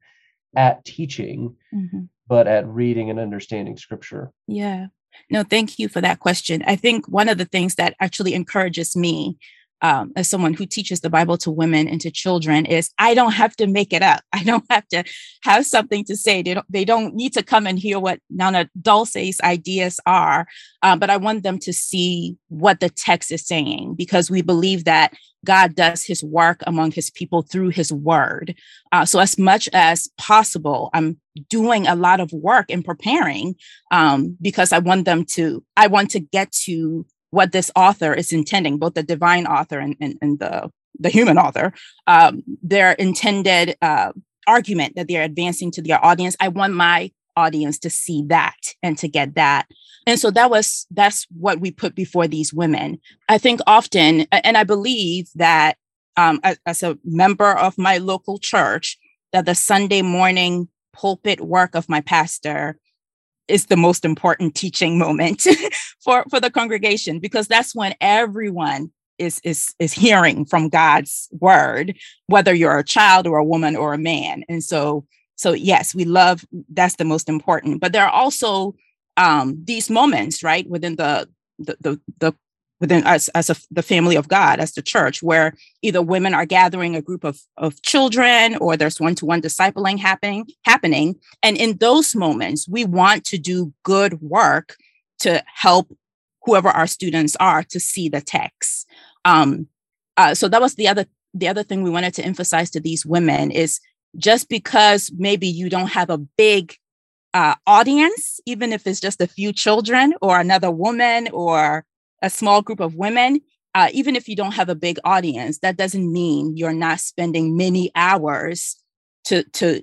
at 0.56 0.84
teaching, 0.86 1.56
mm-hmm. 1.74 2.04
but 2.28 2.48
at 2.48 2.68
reading 2.68 3.10
and 3.10 3.20
understanding 3.20 3.78
scripture? 3.78 4.32
Yeah. 4.48 4.88
No, 5.30 5.44
thank 5.44 5.78
you 5.78 5.88
for 5.88 6.02
that 6.02 6.20
question. 6.20 6.64
I 6.66 6.76
think 6.76 7.08
one 7.08 7.30
of 7.30 7.38
the 7.38 7.46
things 7.46 7.76
that 7.76 7.96
actually 8.00 8.34
encourages 8.34 8.96
me 8.96 9.38
um, 9.84 10.14
as 10.16 10.30
someone 10.30 10.54
who 10.54 10.66
teaches 10.66 11.02
the 11.02 11.10
Bible 11.10 11.38
to 11.40 11.52
women 11.52 11.88
and 11.90 12.00
to 12.02 12.10
children 12.10 12.66
is 12.66 12.90
I 12.98 13.14
don't 13.14 13.34
have 13.34 13.56
to 13.58 13.68
make 13.68 13.92
it 13.94 14.02
up. 14.02 14.22
I 14.34 14.44
don't 14.44 14.66
have 14.70 14.88
to 14.88 15.04
have 15.44 15.66
something 15.66 16.06
to 16.06 16.16
say. 16.16 16.42
They 16.42 16.56
don't, 16.56 16.66
they 16.72 16.86
don't 16.86 17.14
need 17.14 17.34
to 17.34 17.44
come 17.44 17.68
and 17.68 17.78
hear 17.78 18.00
what 18.00 18.20
Nana 18.30 18.70
Dolce's 18.82 19.40
ideas 19.42 20.00
are, 20.06 20.48
um, 20.82 21.00
but 21.00 21.10
I 21.10 21.18
want 21.18 21.44
them 21.44 21.60
to 21.60 21.74
see 21.74 22.38
what 22.48 22.80
the 22.80 22.90
text 22.90 23.32
is 23.32 23.46
saying 23.46 23.96
because 23.96 24.32
we 24.32 24.42
believe 24.42 24.86
that 24.86 25.14
God 25.46 25.76
does 25.76 26.04
his 26.04 26.24
work 26.24 26.64
among 26.66 26.92
his 26.92 27.10
people 27.10 27.42
through 27.42 27.70
his 27.70 27.92
word. 27.92 28.56
Uh, 28.94 29.04
so, 29.06 29.20
as 29.20 29.38
much 29.38 29.68
as 29.74 30.08
possible, 30.18 30.90
I'm 30.94 31.20
doing 31.50 31.88
a 31.88 31.96
lot 31.96 32.22
of 32.22 32.32
work 32.32 32.70
in 32.70 32.84
preparing 32.84 33.56
um, 33.92 34.38
because 34.42 34.72
I 34.72 34.80
want 34.80 35.04
them 35.04 35.26
to, 35.32 35.64
I 35.76 35.88
want 35.88 36.12
to 36.12 36.22
get 36.22 36.52
to 36.64 37.06
what 37.34 37.52
this 37.52 37.72
author 37.76 38.14
is 38.14 38.32
intending, 38.32 38.78
both 38.78 38.94
the 38.94 39.02
divine 39.02 39.48
author 39.48 39.80
and, 39.80 39.96
and, 40.00 40.16
and 40.22 40.38
the, 40.38 40.70
the 41.00 41.10
human 41.10 41.38
author, 41.40 41.74
um, 42.06 42.44
their 42.62 42.92
intended 42.94 43.76
uh, 43.82 44.12
argument 44.46 44.96
that 44.96 45.08
they're 45.08 45.24
advancing 45.24 45.72
to 45.72 45.82
their 45.82 46.04
audience. 46.06 46.36
I 46.40 46.50
want 46.50 46.76
my 46.76 47.12
audience 47.36 47.80
to 47.80 47.90
see 47.90 48.24
that 48.28 48.76
and 48.84 49.00
to 49.00 49.08
get 49.08 49.34
that. 49.34 49.66
And 50.06 50.20
so 50.20 50.30
that 50.30 50.52
was 50.52 50.86
that's 50.92 51.26
what 51.36 51.60
we 51.60 51.72
put 51.72 51.96
before 51.96 52.28
these 52.28 52.54
women. 52.54 53.00
I 53.28 53.40
think 53.40 53.62
often, 53.66 54.28
and 54.32 54.56
I 54.56 54.64
believe 54.64 55.30
that 55.34 55.78
um, 56.16 56.40
as, 56.44 56.60
as 56.68 56.84
a 56.84 57.00
member 57.04 57.52
of 57.52 57.80
my 57.80 57.98
local 57.98 58.38
church, 58.38 59.00
that 59.32 59.46
the 59.46 59.56
Sunday 59.56 60.04
morning 60.04 60.68
pulpit 60.94 61.42
work 61.42 61.74
of 61.74 61.90
my 61.90 62.02
pastor 62.02 62.78
is 63.48 63.68
the 63.68 63.78
most 63.78 64.06
important 64.06 64.56
teaching 64.56 64.98
moment 64.98 65.46
for 66.04 66.26
for 66.30 66.40
the 66.40 66.50
congregation 66.50 67.20
because 67.20 67.48
that's 67.48 67.76
when 67.76 67.94
everyone 68.02 68.92
is 69.18 69.40
is 69.44 69.74
is 69.80 69.94
hearing 69.94 70.46
from 70.46 70.70
God's 70.70 71.30
word 71.40 71.96
whether 72.28 72.54
you're 72.54 72.78
a 72.78 72.84
child 72.84 73.28
or 73.28 73.38
a 73.38 73.46
woman 73.46 73.76
or 73.76 73.94
a 73.94 73.98
man. 73.98 74.44
And 74.50 74.64
so 74.64 75.06
so 75.36 75.54
yes 75.54 75.94
we 75.94 76.06
love 76.06 76.46
that's 76.70 76.96
the 76.96 77.06
most 77.06 77.30
important. 77.30 77.82
But 77.82 77.94
there 77.94 78.06
are 78.06 78.12
also 78.12 78.76
um 79.18 79.62
these 79.64 79.90
moments 79.90 80.44
right 80.44 80.68
within 80.70 80.96
the 80.96 81.30
the 81.60 81.78
the, 81.82 82.02
the 82.20 82.34
within 82.84 83.08
us 83.08 83.30
as 83.30 83.50
a, 83.50 83.56
the 83.72 83.82
family 83.82 84.18
of 84.18 84.28
God, 84.28 84.60
as 84.60 84.74
the 84.74 84.82
church, 84.82 85.24
where 85.24 85.54
either 85.82 86.02
women 86.02 86.34
are 86.34 86.46
gathering 86.46 86.98
a 86.98 87.02
group 87.02 87.24
of, 87.24 87.40
of 87.56 87.82
children 87.82 88.58
or 88.58 88.76
there's 88.76 89.00
one-to-one 89.00 89.42
discipling 89.42 89.98
happening 89.98 90.46
happening. 90.66 91.16
And 91.42 91.56
in 91.56 91.78
those 91.78 92.14
moments, 92.14 92.68
we 92.68 92.84
want 92.84 93.24
to 93.32 93.38
do 93.38 93.72
good 93.84 94.22
work 94.22 94.76
to 95.20 95.42
help 95.48 95.96
whoever 96.44 96.68
our 96.68 96.88
students 96.88 97.38
are 97.40 97.64
to 97.64 97.80
see 97.80 98.10
the 98.10 98.20
text. 98.20 98.86
Um, 99.24 99.68
uh, 100.18 100.36
so 100.36 100.50
that 100.50 100.60
was 100.60 100.76
the 100.76 100.90
other 100.90 101.06
the 101.34 101.48
other 101.48 101.64
thing 101.64 101.84
we 101.84 101.90
wanted 101.90 102.14
to 102.16 102.26
emphasize 102.26 102.70
to 102.72 102.82
these 102.82 103.06
women 103.06 103.50
is 103.50 103.80
just 104.18 104.50
because 104.50 105.10
maybe 105.18 105.48
you 105.48 105.70
don't 105.70 105.94
have 106.00 106.10
a 106.10 106.18
big 106.18 106.76
uh, 107.34 107.56
audience, 107.66 108.42
even 108.46 108.74
if 108.74 108.86
it's 108.86 109.00
just 109.00 109.22
a 109.22 109.34
few 109.38 109.54
children 109.54 110.14
or 110.22 110.38
another 110.38 110.70
woman 110.70 111.30
or 111.32 111.86
a 112.24 112.30
small 112.30 112.64
group 112.64 112.80
of 112.80 112.96
women, 112.96 113.42
uh, 113.76 113.90
even 113.94 114.16
if 114.16 114.28
you 114.28 114.36
don't 114.36 114.54
have 114.54 114.70
a 114.70 114.76
big 114.76 114.98
audience, 115.04 115.60
that 115.60 115.78
doesn't 115.78 116.12
mean 116.12 116.58
you're 116.58 116.74
not 116.74 117.00
spending 117.00 117.56
many 117.56 117.92
hours 117.96 118.78
to 119.26 119.44
to 119.52 119.82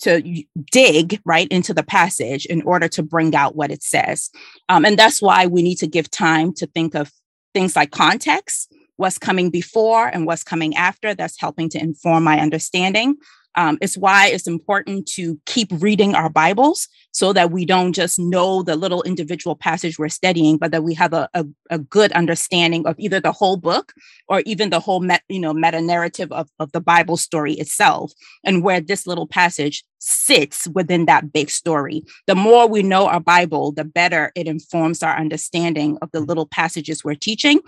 to 0.00 0.44
dig 0.72 1.20
right 1.26 1.48
into 1.48 1.74
the 1.74 1.82
passage 1.82 2.46
in 2.46 2.62
order 2.62 2.88
to 2.88 3.02
bring 3.02 3.34
out 3.34 3.54
what 3.54 3.70
it 3.70 3.82
says. 3.82 4.30
Um, 4.70 4.86
and 4.86 4.98
that's 4.98 5.20
why 5.20 5.46
we 5.46 5.62
need 5.62 5.76
to 5.76 5.86
give 5.86 6.10
time 6.10 6.54
to 6.54 6.66
think 6.66 6.94
of 6.94 7.12
things 7.52 7.76
like 7.76 7.90
context, 7.90 8.72
what's 8.96 9.18
coming 9.18 9.50
before 9.50 10.08
and 10.08 10.26
what's 10.26 10.42
coming 10.42 10.74
after. 10.74 11.14
That's 11.14 11.38
helping 11.38 11.68
to 11.70 11.78
inform 11.78 12.24
my 12.24 12.40
understanding. 12.40 13.16
Um, 13.56 13.78
it's 13.80 13.96
why 13.96 14.28
it's 14.28 14.46
important 14.46 15.06
to 15.14 15.38
keep 15.46 15.68
reading 15.80 16.14
our 16.14 16.30
Bibles 16.30 16.88
so 17.12 17.32
that 17.32 17.50
we 17.50 17.64
don't 17.64 17.92
just 17.92 18.18
know 18.18 18.62
the 18.62 18.76
little 18.76 19.02
individual 19.02 19.56
passage 19.56 19.98
we're 19.98 20.08
studying, 20.08 20.58
but 20.58 20.70
that 20.70 20.84
we 20.84 20.94
have 20.94 21.12
a, 21.12 21.28
a, 21.34 21.44
a 21.70 21.78
good 21.78 22.12
understanding 22.12 22.86
of 22.86 22.94
either 22.98 23.20
the 23.20 23.32
whole 23.32 23.56
book 23.56 23.92
or 24.28 24.42
even 24.46 24.70
the 24.70 24.80
whole 24.80 25.00
met, 25.00 25.22
you 25.28 25.40
know 25.40 25.52
meta 25.52 25.80
narrative 25.80 26.30
of, 26.32 26.48
of 26.58 26.70
the 26.72 26.80
Bible 26.80 27.16
story 27.16 27.54
itself 27.54 28.12
and 28.44 28.62
where 28.62 28.80
this 28.80 29.06
little 29.06 29.26
passage 29.26 29.84
sits 29.98 30.66
within 30.68 31.06
that 31.06 31.32
big 31.32 31.50
story. 31.50 32.02
The 32.26 32.34
more 32.34 32.66
we 32.66 32.82
know 32.82 33.06
our 33.06 33.20
Bible, 33.20 33.72
the 33.72 33.84
better 33.84 34.32
it 34.34 34.46
informs 34.46 35.02
our 35.02 35.16
understanding 35.16 35.98
of 36.02 36.10
the 36.12 36.20
little 36.20 36.46
passages 36.46 37.04
we're 37.04 37.14
teaching. 37.14 37.60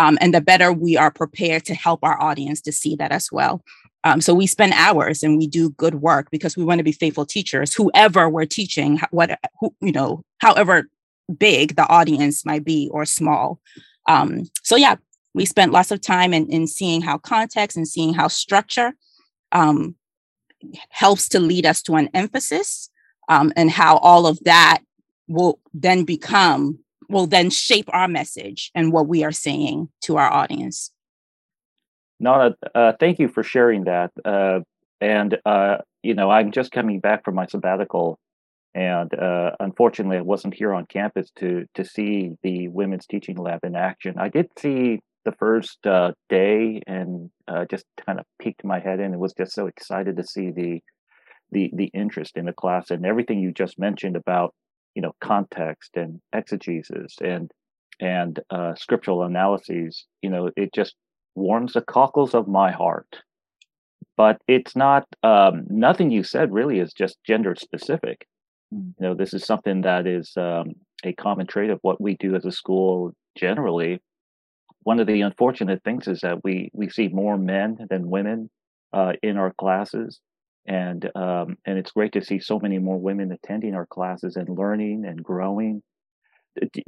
Um, 0.00 0.16
and 0.22 0.32
the 0.32 0.40
better 0.40 0.72
we 0.72 0.96
are 0.96 1.10
prepared 1.10 1.66
to 1.66 1.74
help 1.74 2.00
our 2.02 2.18
audience 2.22 2.62
to 2.62 2.72
see 2.72 2.96
that 2.96 3.12
as 3.12 3.28
well. 3.30 3.62
Um, 4.02 4.22
so 4.22 4.32
we 4.32 4.46
spend 4.46 4.72
hours 4.72 5.22
and 5.22 5.36
we 5.36 5.46
do 5.46 5.72
good 5.72 5.96
work 5.96 6.30
because 6.30 6.56
we 6.56 6.64
want 6.64 6.78
to 6.78 6.84
be 6.84 6.90
faithful 6.92 7.26
teachers, 7.26 7.74
whoever 7.74 8.30
we're 8.30 8.46
teaching, 8.46 8.98
what 9.10 9.38
who, 9.60 9.74
you 9.82 9.92
know, 9.92 10.24
however 10.38 10.88
big 11.38 11.76
the 11.76 11.86
audience 11.88 12.46
might 12.46 12.64
be 12.64 12.88
or 12.94 13.04
small. 13.04 13.60
Um, 14.08 14.48
so 14.62 14.74
yeah, 14.74 14.96
we 15.34 15.44
spent 15.44 15.72
lots 15.72 15.90
of 15.90 16.00
time 16.00 16.32
in, 16.32 16.48
in 16.48 16.66
seeing 16.66 17.02
how 17.02 17.18
context 17.18 17.76
and 17.76 17.86
seeing 17.86 18.14
how 18.14 18.28
structure 18.28 18.94
um, 19.52 19.96
helps 20.88 21.28
to 21.28 21.40
lead 21.40 21.66
us 21.66 21.82
to 21.82 21.96
an 21.96 22.08
emphasis 22.14 22.88
um, 23.28 23.52
and 23.54 23.70
how 23.70 23.98
all 23.98 24.26
of 24.26 24.42
that 24.44 24.78
will 25.28 25.60
then 25.74 26.04
become 26.04 26.78
will 27.10 27.26
then 27.26 27.50
shape 27.50 27.88
our 27.92 28.08
message 28.08 28.70
and 28.74 28.92
what 28.92 29.08
we 29.08 29.24
are 29.24 29.32
saying 29.32 29.88
to 30.02 30.16
our 30.16 30.30
audience. 30.30 30.92
Nana, 32.18 32.54
uh, 32.74 32.92
thank 33.00 33.18
you 33.18 33.28
for 33.28 33.42
sharing 33.42 33.84
that. 33.84 34.10
Uh, 34.24 34.60
and 35.00 35.38
uh, 35.44 35.78
you 36.02 36.14
know, 36.14 36.30
I'm 36.30 36.52
just 36.52 36.70
coming 36.70 37.00
back 37.00 37.24
from 37.24 37.34
my 37.34 37.46
sabbatical, 37.46 38.18
and 38.74 39.12
uh, 39.14 39.52
unfortunately, 39.58 40.18
I 40.18 40.22
wasn't 40.22 40.54
here 40.54 40.72
on 40.74 40.86
campus 40.86 41.30
to 41.36 41.66
to 41.74 41.84
see 41.84 42.32
the 42.42 42.68
women's 42.68 43.06
teaching 43.06 43.36
lab 43.36 43.64
in 43.64 43.74
action. 43.74 44.16
I 44.18 44.28
did 44.28 44.48
see 44.58 45.00
the 45.24 45.32
first 45.32 45.86
uh, 45.86 46.12
day, 46.28 46.82
and 46.86 47.30
uh, 47.48 47.64
just 47.64 47.84
kind 48.06 48.20
of 48.20 48.26
peeked 48.38 48.64
my 48.64 48.78
head 48.78 49.00
in, 49.00 49.12
and 49.12 49.20
was 49.20 49.34
just 49.34 49.52
so 49.52 49.66
excited 49.66 50.16
to 50.16 50.24
see 50.24 50.50
the 50.50 50.80
the 51.50 51.70
the 51.74 51.90
interest 51.94 52.36
in 52.36 52.46
the 52.46 52.52
class 52.52 52.90
and 52.90 53.04
everything 53.04 53.40
you 53.40 53.52
just 53.52 53.78
mentioned 53.78 54.16
about 54.16 54.54
you 54.94 55.02
know 55.02 55.12
context 55.20 55.96
and 55.96 56.20
exegesis 56.32 57.16
and 57.22 57.50
and 58.00 58.40
uh, 58.50 58.74
scriptural 58.74 59.22
analyses. 59.22 60.06
You 60.22 60.30
know, 60.30 60.50
it 60.56 60.72
just 60.74 60.94
warms 61.34 61.74
the 61.74 61.82
cockles 61.82 62.34
of 62.34 62.48
my 62.48 62.70
heart. 62.70 63.22
But 64.16 64.40
it's 64.48 64.76
not, 64.76 65.06
um, 65.22 65.64
nothing 65.68 66.10
you 66.10 66.22
said 66.22 66.52
really 66.52 66.78
is 66.78 66.92
just 66.92 67.16
gender 67.26 67.54
specific. 67.54 68.26
Mm. 68.74 68.94
You 68.98 69.06
know, 69.06 69.14
this 69.14 69.32
is 69.32 69.44
something 69.44 69.82
that 69.82 70.06
is 70.06 70.32
um, 70.36 70.72
a 71.04 71.12
common 71.14 71.46
trait 71.46 71.70
of 71.70 71.78
what 71.82 72.00
we 72.00 72.16
do 72.16 72.34
as 72.34 72.44
a 72.44 72.52
school 72.52 73.14
generally. 73.36 74.00
One 74.82 75.00
of 75.00 75.06
the 75.06 75.20
unfortunate 75.22 75.82
things 75.84 76.08
is 76.08 76.20
that 76.20 76.42
we 76.42 76.70
we 76.72 76.88
see 76.88 77.08
more 77.08 77.36
men 77.36 77.78
than 77.90 78.10
women 78.10 78.50
uh, 78.92 79.12
in 79.22 79.36
our 79.36 79.52
classes, 79.52 80.20
and 80.66 81.10
um, 81.14 81.56
and 81.64 81.78
it's 81.78 81.92
great 81.92 82.12
to 82.12 82.24
see 82.24 82.38
so 82.38 82.58
many 82.58 82.78
more 82.78 82.98
women 82.98 83.32
attending 83.32 83.74
our 83.74 83.86
classes 83.86 84.36
and 84.36 84.48
learning 84.48 85.04
and 85.06 85.22
growing. 85.22 85.82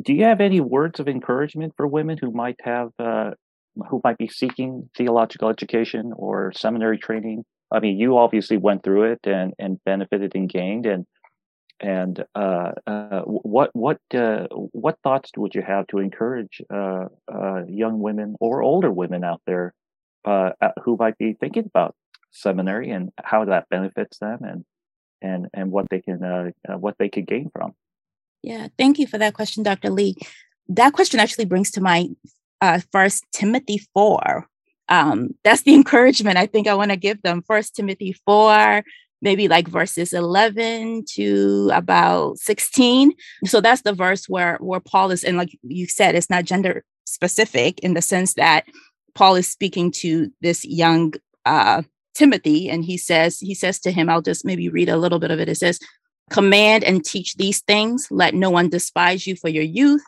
Do 0.03 0.13
you 0.13 0.25
have 0.25 0.41
any 0.41 0.61
words 0.61 1.01
of 1.01 1.09
encouragement 1.09 1.75
for 1.77 1.87
women 1.87 2.19
who 2.21 2.31
might 2.33 2.61
have 2.63 2.91
uh, 2.99 3.31
who 3.89 4.01
might 4.05 4.19
be 4.19 4.29
seeking 4.29 4.91
theological 4.97 5.49
education 5.49 6.13
or 6.15 6.53
seminary 6.53 6.99
training? 6.99 7.45
I 7.71 7.81
mean, 7.81 7.99
you 7.99 8.19
obviously 8.19 8.59
went 8.59 8.83
through 8.83 9.13
it 9.13 9.21
and 9.25 9.55
and 9.59 9.83
benefited 9.85 10.33
and 10.35 10.49
gained. 10.49 10.87
And 10.87 11.07
and 11.81 12.23
uh, 12.35 12.73
uh, 12.87 13.23
what 13.23 13.71
what 13.73 13.99
uh, 14.15 14.47
what 14.51 14.99
thoughts 15.03 15.31
would 15.37 15.55
you 15.55 15.63
have 15.63 15.87
to 15.89 15.99
encourage 15.99 16.63
uh, 16.73 17.07
uh, 17.33 17.65
young 17.67 17.99
women 18.01 18.37
or 18.41 18.63
older 18.63 18.91
women 18.91 19.25
out 19.25 19.43
there 19.47 19.75
uh, 20.25 20.51
who 20.85 20.97
might 20.97 21.19
be 21.19 21.35
thinking 21.35 21.65
about 21.67 21.95
seminary 22.33 22.91
and 22.91 23.11
how 23.23 23.45
that 23.45 23.69
benefits 23.71 24.19
them 24.19 24.41
and 24.43 24.65
and 25.21 25.47
and 25.55 25.71
what 25.71 25.89
they 25.91 26.01
can 26.01 26.23
uh, 26.23 26.51
what 26.79 26.97
they 26.99 27.09
could 27.09 27.27
gain 27.27 27.51
from? 27.53 27.75
Yeah, 28.43 28.69
thank 28.77 28.99
you 28.99 29.07
for 29.07 29.19
that 29.19 29.35
question, 29.35 29.63
Dr. 29.63 29.91
Lee. 29.91 30.17
That 30.69 30.93
question 30.93 31.21
actually 31.21 31.45
brings 31.45 31.71
to 31.73 31.81
mind 31.81 32.17
uh, 32.61 32.81
First 32.91 33.25
Timothy 33.33 33.81
four. 33.95 34.49
Um, 34.89 35.31
that's 35.45 35.63
the 35.63 35.75
encouragement 35.81 36.39
I 36.39 36.47
think 36.47 36.67
I 36.67 36.75
want 36.75 36.91
to 36.91 36.97
give 36.97 37.23
them. 37.23 37.43
First 37.47 37.77
Timothy 37.77 38.17
four, 38.27 38.83
maybe 39.23 39.49
like 39.49 39.69
verses 39.69 40.13
11 40.13 41.05
to 41.15 41.71
about 41.73 42.39
16 42.39 43.13
so 43.47 43.61
that's 43.61 43.83
the 43.83 43.93
verse 43.95 44.29
where 44.29 44.59
where 44.61 44.81
paul 44.81 45.11
is 45.11 45.25
and 45.25 45.37
like 45.37 45.57
you 45.63 45.87
said 45.87 46.15
it's 46.15 46.29
not 46.29 46.45
gender 46.45 46.85
specific 47.07 47.79
in 47.79 47.95
the 47.95 48.03
sense 48.03 48.35
that 48.35 48.65
paul 49.15 49.37
is 49.37 49.47
speaking 49.47 49.91
to 49.91 50.31
this 50.43 50.65
young 50.65 51.15
uh 51.47 51.83
timothy 52.15 52.69
and 52.69 52.85
he 52.85 52.97
says 52.97 53.39
he 53.39 53.55
says 53.55 53.79
to 53.79 53.91
him 53.91 54.09
i'll 54.09 54.23
just 54.23 54.45
maybe 54.45 54.69
read 54.69 54.89
a 54.89 54.97
little 54.97 55.19
bit 55.19 55.31
of 55.31 55.41
it 55.41 55.49
it 55.49 55.57
says 55.57 55.79
command 56.31 56.85
and 56.85 57.05
teach 57.05 57.35
these 57.35 57.61
things 57.61 58.09
let 58.11 58.35
no 58.35 58.51
one 58.51 58.69
despise 58.69 59.27
you 59.27 59.37
for 59.37 59.49
your 59.49 59.65
youth 59.65 60.03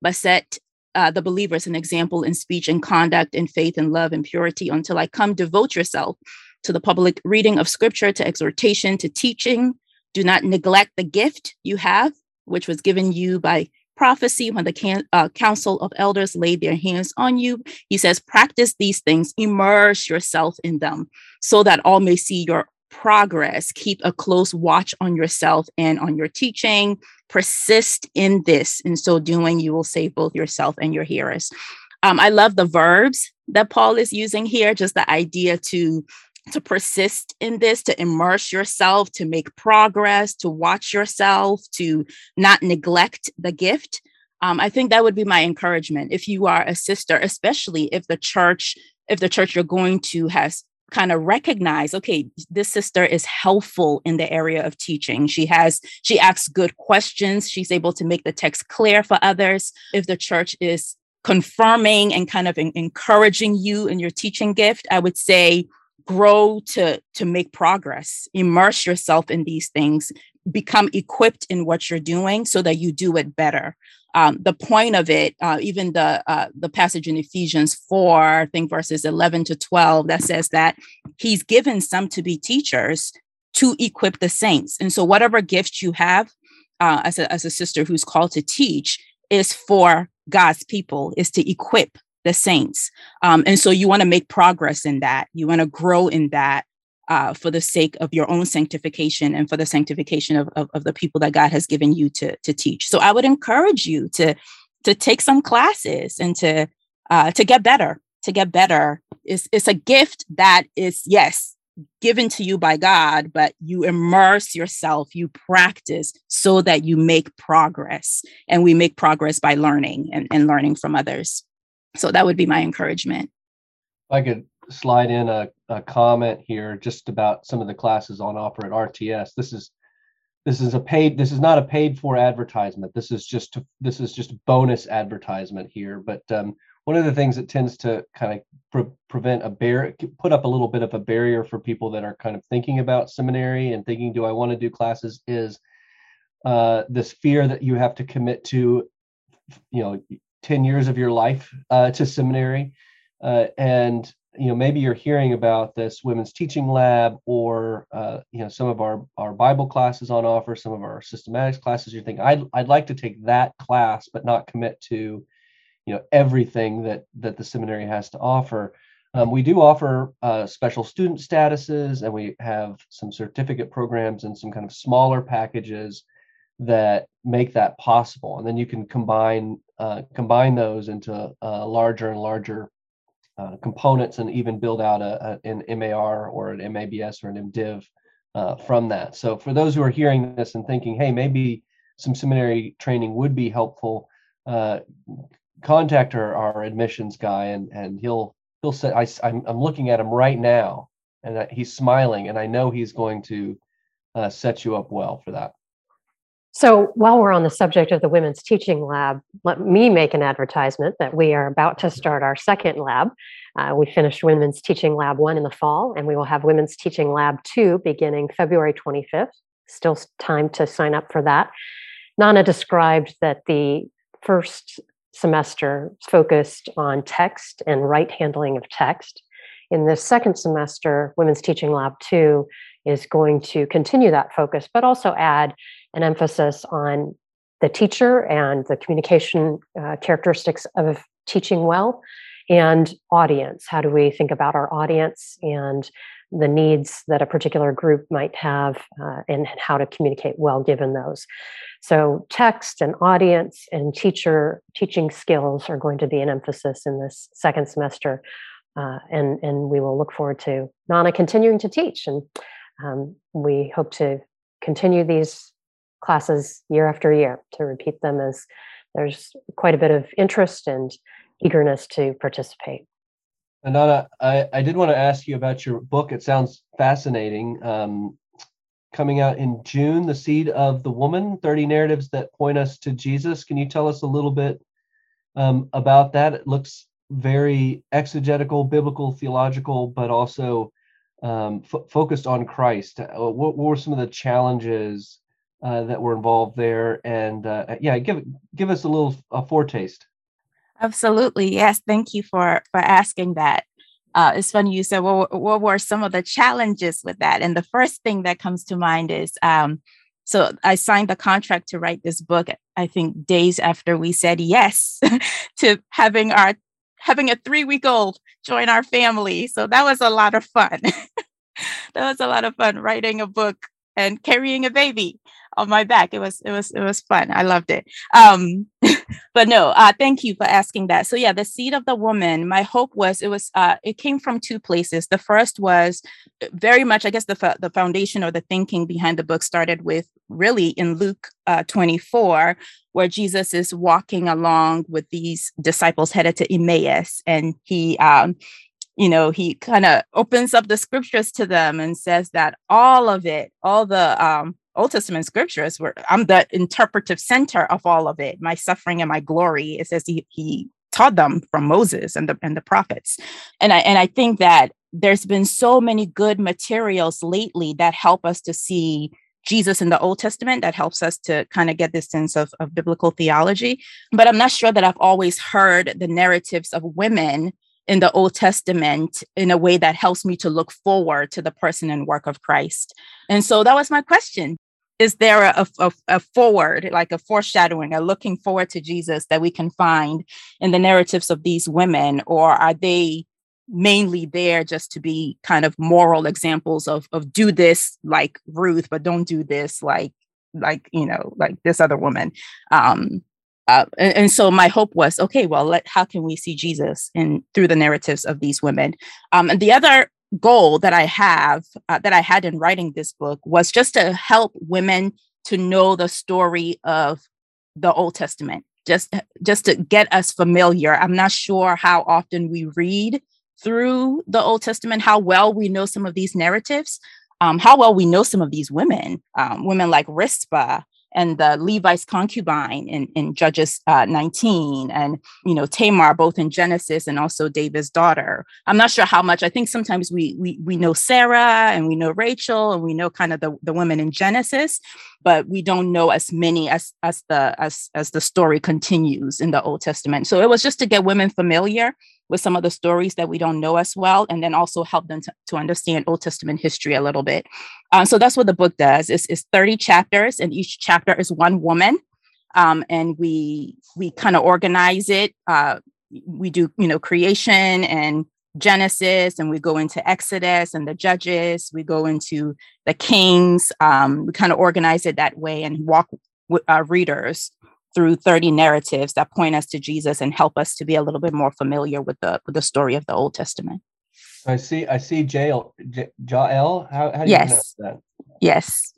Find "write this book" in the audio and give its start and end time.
311.78-312.48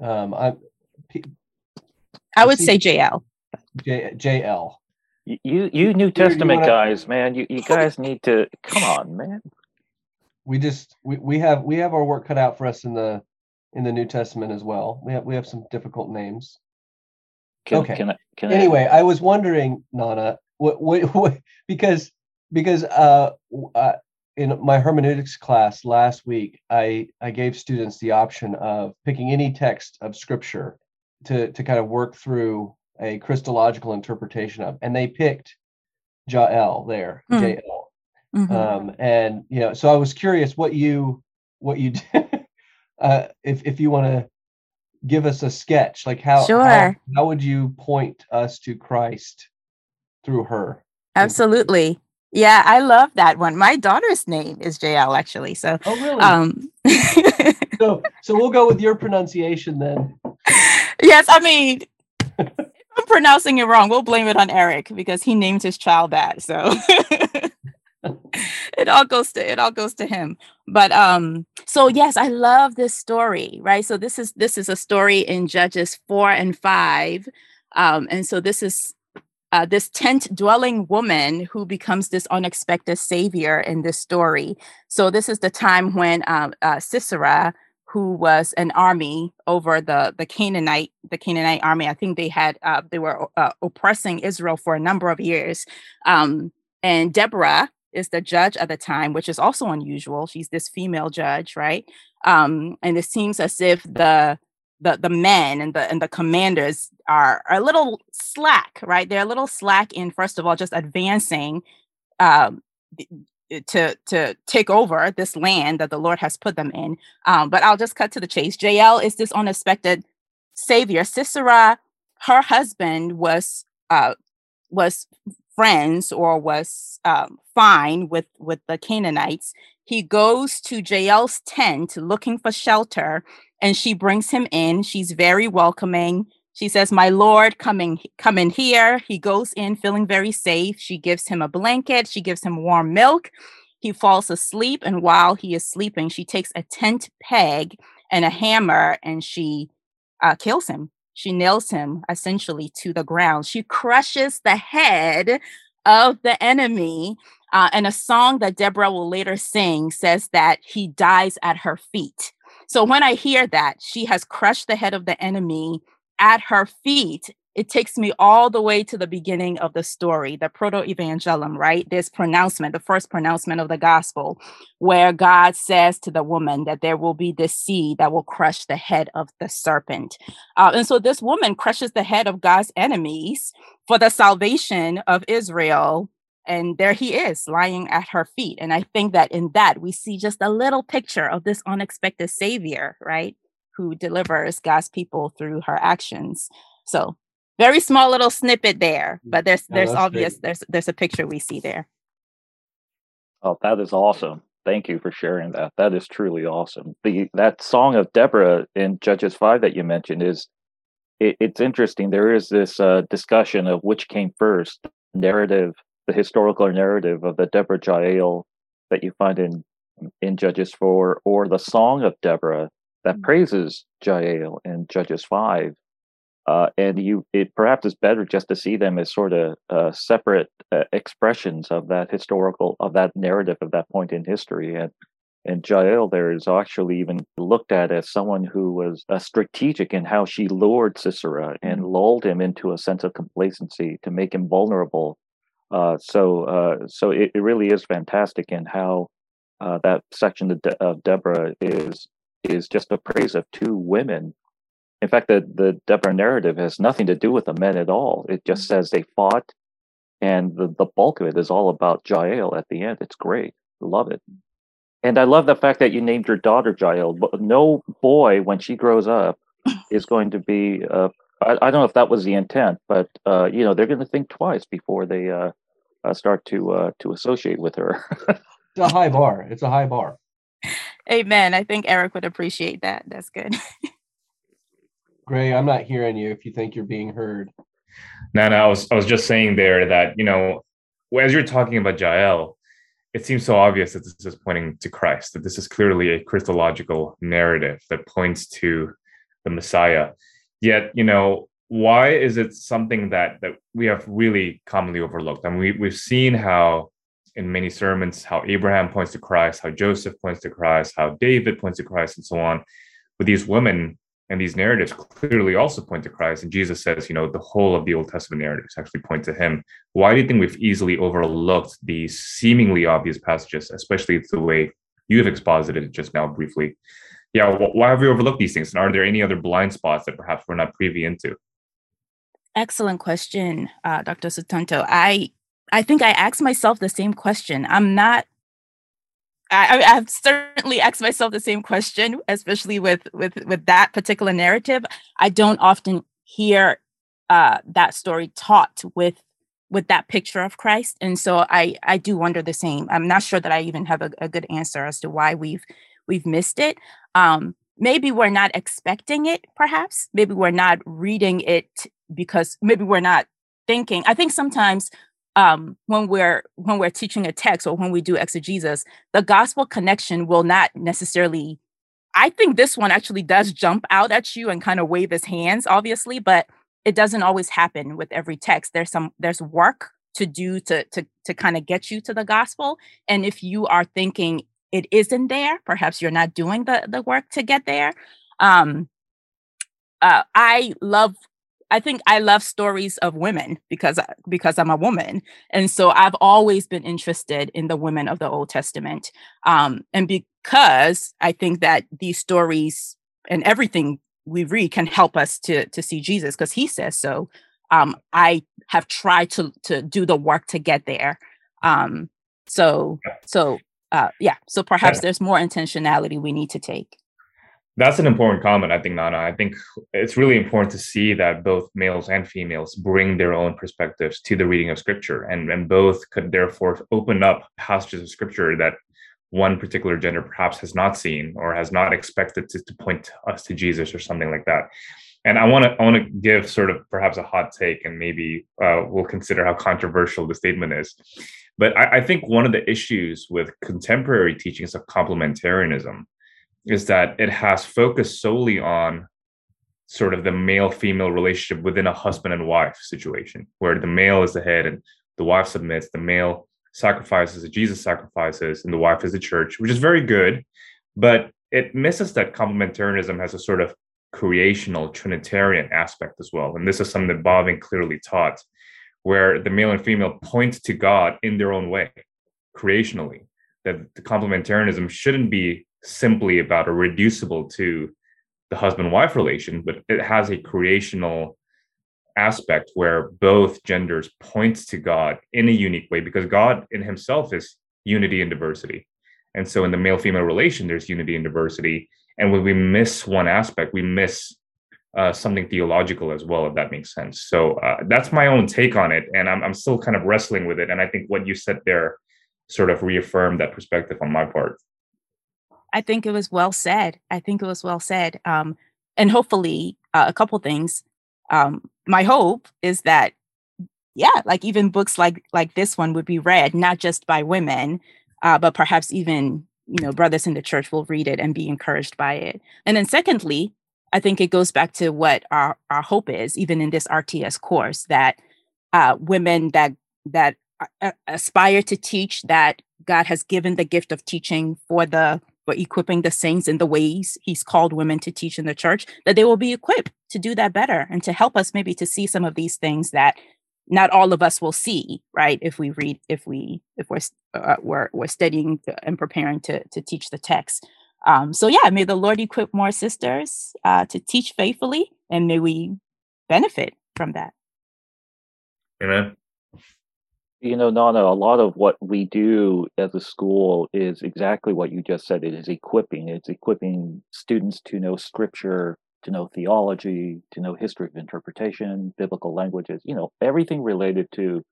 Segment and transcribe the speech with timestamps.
[0.00, 0.54] Um, I.
[1.08, 1.24] P-
[2.36, 3.22] I would say JL.
[3.82, 4.74] J JL.
[5.24, 6.66] You you New Testament you wanna...
[6.66, 9.40] guys, man, you, you guys need to come on, man.
[10.44, 13.22] We just we, we have we have our work cut out for us in the
[13.74, 15.00] in the New Testament as well.
[15.04, 16.58] We have we have some difficult names.
[17.66, 17.96] Can, okay.
[17.96, 22.10] Can I, can anyway, I, I, was wondering, Nana, what, what, what because
[22.52, 23.30] because uh,
[23.74, 23.92] uh,
[24.36, 29.52] in my hermeneutics class last week, I I gave students the option of picking any
[29.52, 30.78] text of scripture
[31.24, 35.56] to to kind of work through a Christological interpretation of, and they picked
[36.28, 37.40] Jael there, mm.
[37.40, 37.80] JL.
[38.36, 38.52] Mm-hmm.
[38.52, 41.22] Um, and you know, so I was curious what you
[41.58, 42.46] what you did,
[43.00, 44.28] uh, if if you want to
[45.06, 46.64] give us a sketch like how sure.
[46.64, 49.48] how, how would you point us to christ
[50.24, 50.84] through her?
[51.16, 51.98] Absolutely.
[52.32, 53.56] Yeah i love that one.
[53.56, 56.20] My daughter's name is jl actually so oh really?
[56.20, 56.70] um
[57.80, 60.18] so so we'll go with your pronunciation then.
[61.02, 61.80] Yes i mean
[62.38, 66.42] i'm pronouncing it wrong we'll blame it on eric because he named his child that
[66.42, 66.74] so
[68.78, 70.36] it all goes to it all goes to him
[70.68, 74.76] but um so yes i love this story right so this is this is a
[74.76, 77.28] story in judges 4 and 5
[77.76, 78.94] um and so this is
[79.52, 84.56] uh, this tent dwelling woman who becomes this unexpected savior in this story.
[84.88, 87.52] So, this is the time when uh, uh, Sisera,
[87.84, 92.58] who was an army over the the Canaanite the Canaanite army, I think they had
[92.62, 95.66] uh, they were uh, oppressing Israel for a number of years.
[96.06, 100.26] Um, and Deborah, is the judge at the time, which is also unusual.
[100.26, 101.84] She's this female judge, right?
[102.24, 104.38] Um, and it seems as if the
[104.80, 109.08] the the men and the and the commanders are, are a little slack, right?
[109.08, 111.62] They're a little slack in first of all just advancing
[112.20, 112.62] um,
[113.68, 116.98] to to take over this land that the Lord has put them in.
[117.26, 118.56] Um, but I'll just cut to the chase.
[118.62, 120.04] Jael is this unexpected
[120.54, 121.04] savior.
[121.04, 121.78] Sisera,
[122.22, 124.14] her husband was uh,
[124.70, 125.06] was
[125.60, 129.52] friends or was um, fine with with the Canaanites,
[129.84, 133.22] he goes to Jael's tent looking for shelter,
[133.60, 134.82] and she brings him in.
[134.82, 136.24] She's very welcoming.
[136.54, 140.76] She says, "My lord, coming come in here." He goes in feeling very safe.
[140.78, 142.08] She gives him a blanket.
[142.08, 143.30] She gives him warm milk.
[143.80, 147.76] He falls asleep, and while he is sleeping, she takes a tent peg
[148.10, 149.68] and a hammer, and she
[150.22, 153.46] uh, kills him she nails him essentially to the ground.
[153.46, 155.40] She crushes the head
[155.86, 157.16] of the enemy.
[157.52, 161.76] Uh, and a song that Deborah will later sing says that he dies at her
[161.76, 162.32] feet.
[162.68, 165.80] So when I hear that she has crushed the head of the enemy
[166.18, 170.34] at her feet, it takes me all the way to the beginning of the story,
[170.34, 171.86] the proto-evangelium, right?
[171.90, 174.40] This pronouncement, the first pronouncement of the gospel,
[174.78, 178.64] where God says to the woman that there will be this seed that will crush
[178.64, 180.16] the head of the serpent.
[180.56, 183.52] Uh, and so this woman crushes the head of God's enemies
[183.86, 186.08] for the salvation of Israel
[186.46, 189.92] and there he is lying at her feet and i think that in that we
[189.92, 193.36] see just a little picture of this unexpected savior right
[193.76, 196.48] who delivers god's people through her actions
[196.86, 197.14] so
[197.60, 200.42] very small little snippet there but there's there's obvious great.
[200.42, 201.86] there's there's a picture we see there
[203.42, 207.62] oh that is awesome thank you for sharing that that is truly awesome the that
[207.62, 210.48] song of deborah in judges 5 that you mentioned is
[211.20, 215.74] it, it's interesting there is this uh, discussion of which came first narrative
[216.10, 218.44] the historical narrative of the Deborah Jael
[218.90, 219.64] that you find in
[220.22, 222.70] in Judges 4 or the Song of Deborah
[223.04, 223.22] that mm-hmm.
[223.22, 225.74] praises Jael in Judges 5.
[226.46, 229.92] Uh, and you, it perhaps is better just to see them as sort of uh,
[229.92, 234.74] separate uh, expressions of that historical, of that narrative of that point in history.
[234.74, 234.90] And
[235.46, 240.04] and Jael there is actually even looked at as someone who was uh, strategic in
[240.04, 241.86] how she lured Sisera and mm-hmm.
[241.86, 245.16] lulled him into a sense of complacency to make him vulnerable
[245.70, 249.08] uh, so uh, so it, it, really is fantastic in how
[249.60, 252.08] uh, that section of, De- of, Deborah is
[252.42, 254.34] is just a praise of two women.
[255.02, 258.26] In fact, the the Deborah narrative has nothing to do with the men at all.
[258.28, 258.74] It just mm-hmm.
[258.74, 259.52] says they fought,
[260.20, 262.98] and the, the bulk of it is all about Jael at the end.
[263.00, 263.54] It's great.
[263.80, 264.20] Love it.
[265.02, 267.16] And I love the fact that you named your daughter Jael.
[267.38, 269.38] No boy, when she grows up,
[269.90, 271.08] is going to be uh,
[271.42, 274.00] I, I, don't know if that was the intent, but uh, you know they're going
[274.00, 275.52] to think twice before they uh,
[276.04, 278.04] uh, start to uh, to associate with her.
[278.28, 278.40] it's
[278.78, 279.46] a high bar.
[279.50, 280.16] It's a high bar.
[281.10, 281.54] Amen.
[281.54, 283.04] I think Eric would appreciate that.
[283.06, 283.54] That's good.
[285.26, 286.30] Gray, I'm not hearing you.
[286.30, 287.50] If you think you're being heard.
[288.34, 288.56] No, no.
[288.56, 290.62] I was I was just saying there that you know,
[291.20, 292.56] as you're talking about Jael,
[293.14, 295.32] it seems so obvious that this is pointing to Christ.
[295.32, 298.92] That this is clearly a Christological narrative that points to
[299.44, 300.10] the Messiah
[300.60, 305.46] Yet, you know, why is it something that that we have really commonly overlooked?
[305.46, 306.90] I mean, we, we've seen how
[307.36, 311.58] in many sermons how Abraham points to Christ, how Joseph points to Christ, how David
[311.58, 312.62] points to Christ, and so on.
[313.18, 313.98] But these women
[314.30, 316.42] and these narratives clearly also point to Christ.
[316.42, 319.34] And Jesus says, you know, the whole of the Old Testament narratives actually point to
[319.34, 319.62] him.
[319.92, 324.70] Why do you think we've easily overlooked these seemingly obvious passages, especially the way
[325.08, 326.76] you have exposited it just now briefly?
[327.32, 328.74] yeah, why have we overlooked these things?
[328.74, 331.36] And are there any other blind spots that perhaps we're not privy into?
[332.56, 334.28] Excellent question, uh, Dr.
[334.28, 334.84] Sutanto.
[334.88, 335.30] I
[335.72, 337.64] I think I asked myself the same question.
[337.68, 338.26] I'm not.
[339.50, 344.84] I, I've certainly asked myself the same question, especially with with with that particular narrative.
[345.18, 346.80] I don't often hear
[347.28, 349.22] uh, that story taught with
[349.70, 352.86] with that picture of Christ, and so I I do wonder the same.
[352.90, 355.64] I'm not sure that I even have a, a good answer as to why we've
[356.06, 356.78] we've missed it.
[357.14, 360.08] Um, maybe we're not expecting it, perhaps.
[360.12, 363.26] Maybe we're not reading it because maybe we're not
[363.66, 364.04] thinking.
[364.06, 364.90] I think sometimes
[365.36, 369.66] um, when we're when we're teaching a text or when we do exegesis, the gospel
[369.66, 371.58] connection will not necessarily.
[372.14, 375.24] I think this one actually does jump out at you and kind of wave his
[375.24, 376.46] hands, obviously, but
[376.84, 378.72] it doesn't always happen with every text.
[378.72, 382.24] There's some there's work to do to to to kind of get you to the
[382.24, 387.02] gospel, and if you are thinking it isn't there perhaps you're not doing the the
[387.02, 387.92] work to get there
[388.40, 388.88] um
[390.02, 391.14] uh, i love
[391.70, 395.22] i think i love stories of women because uh, because i'm a woman.
[395.50, 399.10] And so i've always been interested in the women of the old testament
[399.46, 402.96] um and because i think that these stories
[403.28, 407.28] and everything we read can help us to to see jesus because he says so.
[407.70, 411.18] Um i have tried to to do the work to get there.
[411.62, 412.10] Um
[412.46, 413.58] so so
[413.92, 416.96] uh, yeah, so perhaps there's more intentionality we need to take.
[417.80, 419.16] That's an important comment, I think, Nana.
[419.16, 419.56] I think
[419.94, 424.36] it's really important to see that both males and females bring their own perspectives to
[424.36, 428.74] the reading of scripture, and, and both could therefore open up passages of scripture that
[429.30, 433.44] one particular gender perhaps has not seen or has not expected to, to point us
[433.44, 434.64] to Jesus or something like that.
[435.24, 437.98] And I want to I want to give sort of perhaps a hot take, and
[437.98, 440.94] maybe uh, we'll consider how controversial the statement is.
[441.56, 446.04] But I, I think one of the issues with contemporary teachings of complementarianism
[446.66, 449.06] is that it has focused solely on
[449.86, 454.22] sort of the male female relationship within a husband and wife situation, where the male
[454.22, 454.82] is the head and
[455.16, 459.70] the wife submits, the male sacrifices, Jesus sacrifices, and the wife is the church, which
[459.70, 460.44] is very good.
[460.96, 463.74] But it misses that complementarianism has a sort of
[464.12, 466.54] creational Trinitarian aspect as well.
[466.56, 468.40] And this is something that Bavinck clearly taught,
[469.02, 471.90] where the male and female point to God in their own way,
[472.56, 473.26] creationally.
[473.64, 477.90] That the complementarianism shouldn't be simply about or reducible to
[478.50, 481.36] the husband wife relation, but it has a creational
[482.16, 487.32] aspect where both genders point to God in a unique way because God in himself
[487.32, 488.86] is unity and diversity.
[489.34, 491.88] And so in the male female relation, there's unity and diversity.
[492.18, 494.34] And when we miss one aspect, we miss
[494.96, 497.22] uh, something theological as well, if that makes sense.
[497.22, 499.04] So uh, that's my own take on it.
[499.14, 500.68] And I'm, I'm still kind of wrestling with it.
[500.68, 501.96] And I think what you said there
[502.48, 504.56] sort of reaffirmed that perspective on my part.
[505.72, 506.98] I think it was well said.
[507.10, 508.20] I think it was well said.
[508.24, 508.56] Um,
[508.96, 510.82] and hopefully, uh, a couple things.
[511.30, 513.12] Um, my hope is that,
[513.94, 517.80] yeah, like even books like like this one would be read not just by women,
[518.22, 521.48] uh, but perhaps even you know brothers in the church will read it and be
[521.48, 522.40] encouraged by it.
[522.66, 523.52] And then secondly,
[523.92, 527.40] I think it goes back to what our our hope is, even in this RTS
[527.40, 528.18] course, that
[528.72, 529.72] uh, women that
[530.06, 530.36] that
[531.06, 536.10] aspire to teach, that God has given the gift of teaching for the equipping the
[536.10, 539.36] saints in the ways He's called women to teach in the church, that they will
[539.36, 542.34] be equipped to do that better and to help us maybe to see some of
[542.34, 543.16] these things that
[543.68, 546.98] not all of us will see right if we read if we if we're
[547.34, 550.66] uh, we're, we're studying and preparing to to teach the text.
[551.06, 555.38] Um, so yeah may the lord equip more sisters uh, to teach faithfully and may
[555.38, 555.76] we
[556.28, 557.32] benefit from that.
[558.82, 559.16] Amen
[560.40, 564.72] you know nana a lot of what we do as a school is exactly what
[564.72, 570.22] you just said it is equipping it's equipping students to know scripture to know theology,
[570.32, 574.42] to know history of interpretation, biblical languages, you know, everything related to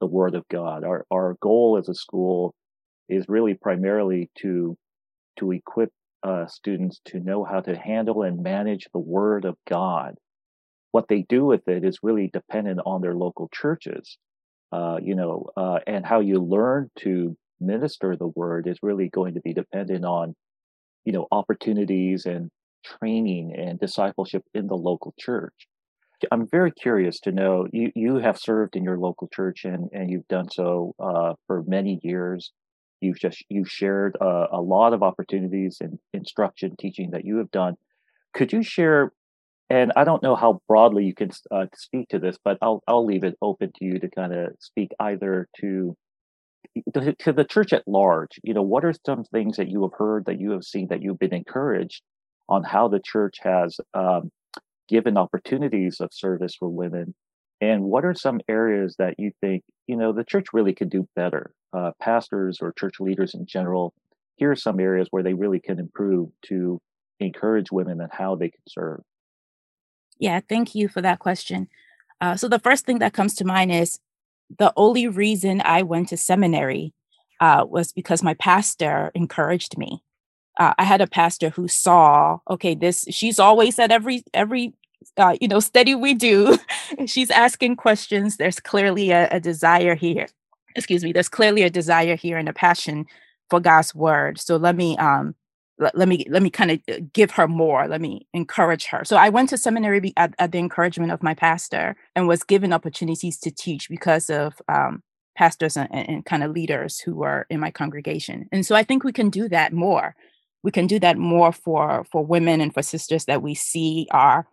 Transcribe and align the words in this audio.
the 0.00 0.06
Word 0.06 0.34
of 0.34 0.46
God. 0.48 0.84
Our 0.84 1.04
our 1.10 1.36
goal 1.40 1.76
as 1.78 1.88
a 1.88 1.94
school 1.94 2.54
is 3.08 3.26
really 3.28 3.54
primarily 3.54 4.30
to 4.38 4.76
to 5.38 5.52
equip 5.52 5.90
uh, 6.22 6.46
students 6.46 7.00
to 7.06 7.20
know 7.20 7.44
how 7.44 7.60
to 7.60 7.76
handle 7.76 8.22
and 8.22 8.42
manage 8.42 8.88
the 8.92 8.98
Word 8.98 9.44
of 9.44 9.56
God. 9.68 10.14
What 10.92 11.08
they 11.08 11.22
do 11.28 11.44
with 11.44 11.68
it 11.68 11.84
is 11.84 11.98
really 12.02 12.30
dependent 12.32 12.80
on 12.86 13.02
their 13.02 13.14
local 13.14 13.48
churches, 13.52 14.16
uh, 14.72 14.98
you 15.02 15.14
know, 15.14 15.46
uh, 15.56 15.78
and 15.86 16.04
how 16.04 16.20
you 16.20 16.40
learn 16.40 16.90
to 17.00 17.36
minister 17.60 18.16
the 18.16 18.28
Word 18.28 18.66
is 18.66 18.78
really 18.82 19.08
going 19.08 19.34
to 19.34 19.40
be 19.40 19.52
dependent 19.52 20.04
on, 20.04 20.34
you 21.04 21.12
know, 21.12 21.26
opportunities 21.32 22.26
and 22.26 22.50
training 22.84 23.54
and 23.56 23.80
discipleship 23.80 24.42
in 24.54 24.66
the 24.66 24.76
local 24.76 25.14
church. 25.18 25.68
I'm 26.32 26.48
very 26.48 26.72
curious 26.72 27.20
to 27.20 27.32
know 27.32 27.66
you, 27.72 27.92
you 27.94 28.16
have 28.16 28.38
served 28.38 28.74
in 28.76 28.82
your 28.82 28.98
local 28.98 29.28
church 29.32 29.64
and, 29.64 29.88
and 29.92 30.10
you've 30.10 30.26
done 30.28 30.50
so 30.50 30.94
uh, 30.98 31.34
for 31.46 31.62
many 31.66 32.00
years. 32.02 32.52
You've 33.00 33.20
just 33.20 33.44
you've 33.48 33.70
shared 33.70 34.16
uh, 34.20 34.48
a 34.50 34.60
lot 34.60 34.92
of 34.92 35.04
opportunities 35.04 35.78
and 35.80 36.00
instruction 36.12 36.74
teaching 36.76 37.10
that 37.12 37.24
you 37.24 37.36
have 37.38 37.50
done. 37.52 37.74
Could 38.34 38.52
you 38.52 38.62
share? 38.62 39.12
And 39.70 39.92
I 39.96 40.04
don't 40.04 40.22
know 40.22 40.34
how 40.34 40.62
broadly 40.66 41.04
you 41.04 41.14
can 41.14 41.30
uh, 41.50 41.66
speak 41.74 42.08
to 42.08 42.18
this, 42.18 42.38
but 42.42 42.58
I'll 42.62 42.82
I'll 42.86 43.04
leave 43.04 43.24
it 43.24 43.36
open 43.42 43.70
to 43.76 43.84
you 43.84 43.98
to 43.98 44.08
kind 44.08 44.32
of 44.32 44.52
speak 44.60 44.90
either 44.98 45.48
to 45.60 45.96
to 46.94 47.32
the 47.32 47.44
church 47.44 47.72
at 47.72 47.86
large. 47.86 48.40
You 48.42 48.54
know, 48.54 48.62
what 48.62 48.84
are 48.84 48.94
some 49.04 49.24
things 49.24 49.56
that 49.56 49.68
you 49.68 49.82
have 49.82 49.92
heard 49.98 50.24
that 50.26 50.40
you 50.40 50.52
have 50.52 50.64
seen 50.64 50.88
that 50.88 51.02
you've 51.02 51.18
been 51.18 51.34
encouraged 51.34 52.02
on 52.48 52.64
how 52.64 52.88
the 52.88 53.00
church 53.00 53.36
has 53.42 53.78
um, 53.94 54.30
given 54.88 55.18
opportunities 55.18 56.00
of 56.00 56.10
service 56.12 56.54
for 56.54 56.68
women? 56.68 57.14
And 57.60 57.84
what 57.84 58.04
are 58.04 58.14
some 58.14 58.40
areas 58.48 58.94
that 58.98 59.16
you 59.18 59.32
think 59.42 59.64
you 59.86 59.96
know 59.96 60.12
the 60.12 60.24
church 60.24 60.46
really 60.52 60.74
could 60.74 60.90
do 60.90 61.06
better? 61.14 61.52
Uh, 61.74 61.90
pastors 62.00 62.58
or 62.62 62.72
church 62.72 62.98
leaders 63.00 63.34
in 63.34 63.44
general 63.44 63.92
here 64.36 64.52
are 64.52 64.56
some 64.56 64.80
areas 64.80 65.08
where 65.10 65.22
they 65.22 65.34
really 65.34 65.60
can 65.60 65.78
improve 65.78 66.30
to 66.46 66.80
encourage 67.20 67.70
women 67.70 68.00
and 68.00 68.10
how 68.12 68.36
they 68.36 68.48
can 68.48 68.62
serve 68.68 69.02
yeah 70.18 70.40
thank 70.48 70.74
you 70.74 70.88
for 70.88 71.02
that 71.02 71.18
question 71.18 71.68
uh, 72.20 72.36
so 72.36 72.48
the 72.48 72.58
first 72.58 72.86
thing 72.86 72.98
that 72.98 73.12
comes 73.12 73.34
to 73.34 73.44
mind 73.44 73.72
is 73.72 73.98
the 74.58 74.72
only 74.76 75.08
reason 75.08 75.60
i 75.64 75.82
went 75.82 76.08
to 76.08 76.16
seminary 76.16 76.92
uh, 77.40 77.64
was 77.68 77.92
because 77.92 78.22
my 78.22 78.34
pastor 78.34 79.12
encouraged 79.14 79.78
me 79.78 80.02
uh, 80.58 80.74
I 80.78 80.84
had 80.84 81.00
a 81.00 81.06
pastor 81.06 81.50
who 81.50 81.68
saw, 81.68 82.38
okay, 82.50 82.74
this 82.74 83.04
she's 83.10 83.38
always 83.38 83.78
at 83.78 83.92
every 83.92 84.24
every 84.34 84.74
uh, 85.16 85.36
you 85.40 85.48
know 85.48 85.60
study 85.60 85.94
we 85.94 86.14
do, 86.14 86.58
she's 87.06 87.30
asking 87.30 87.76
questions. 87.76 88.36
There's 88.36 88.60
clearly 88.60 89.10
a, 89.10 89.28
a 89.30 89.40
desire 89.40 89.94
here. 89.94 90.26
Excuse 90.74 91.04
me. 91.04 91.12
There's 91.12 91.28
clearly 91.28 91.62
a 91.62 91.70
desire 91.70 92.16
here 92.16 92.36
and 92.36 92.48
a 92.48 92.52
passion 92.52 93.06
for 93.50 93.60
God's 93.60 93.94
word. 93.94 94.38
So 94.40 94.56
let 94.56 94.76
me 94.76 94.96
um 94.98 95.34
let, 95.78 95.96
let 95.96 96.08
me 96.08 96.26
let 96.28 96.42
me 96.42 96.50
kind 96.50 96.70
of 96.70 96.80
uh, 96.88 97.00
give 97.12 97.30
her 97.32 97.48
more. 97.48 97.88
Let 97.88 98.00
me 98.00 98.26
encourage 98.32 98.86
her. 98.86 99.04
So 99.04 99.16
I 99.16 99.28
went 99.28 99.48
to 99.50 99.58
seminary 99.58 100.12
at, 100.16 100.34
at 100.38 100.52
the 100.52 100.58
encouragement 100.58 101.12
of 101.12 101.22
my 101.22 101.34
pastor 101.34 101.96
and 102.14 102.28
was 102.28 102.42
given 102.42 102.72
opportunities 102.72 103.38
to 103.40 103.50
teach 103.50 103.88
because 103.88 104.30
of 104.30 104.60
um, 104.68 105.02
pastors 105.36 105.76
and, 105.76 105.88
and 105.92 106.24
kind 106.24 106.42
of 106.42 106.52
leaders 106.52 106.98
who 106.98 107.14
were 107.14 107.46
in 107.50 107.60
my 107.60 107.70
congregation. 107.70 108.48
And 108.52 108.66
so 108.66 108.74
I 108.74 108.82
think 108.82 109.04
we 109.04 109.12
can 109.12 109.30
do 109.30 109.48
that 109.48 109.72
more 109.72 110.14
we 110.62 110.70
can 110.70 110.86
do 110.86 110.98
that 110.98 111.16
more 111.16 111.52
for 111.52 112.04
for 112.10 112.24
women 112.24 112.60
and 112.60 112.72
for 112.74 112.82
sisters 112.82 113.24
that 113.26 113.42
we 113.42 113.54
see 113.54 114.06
are 114.10 114.46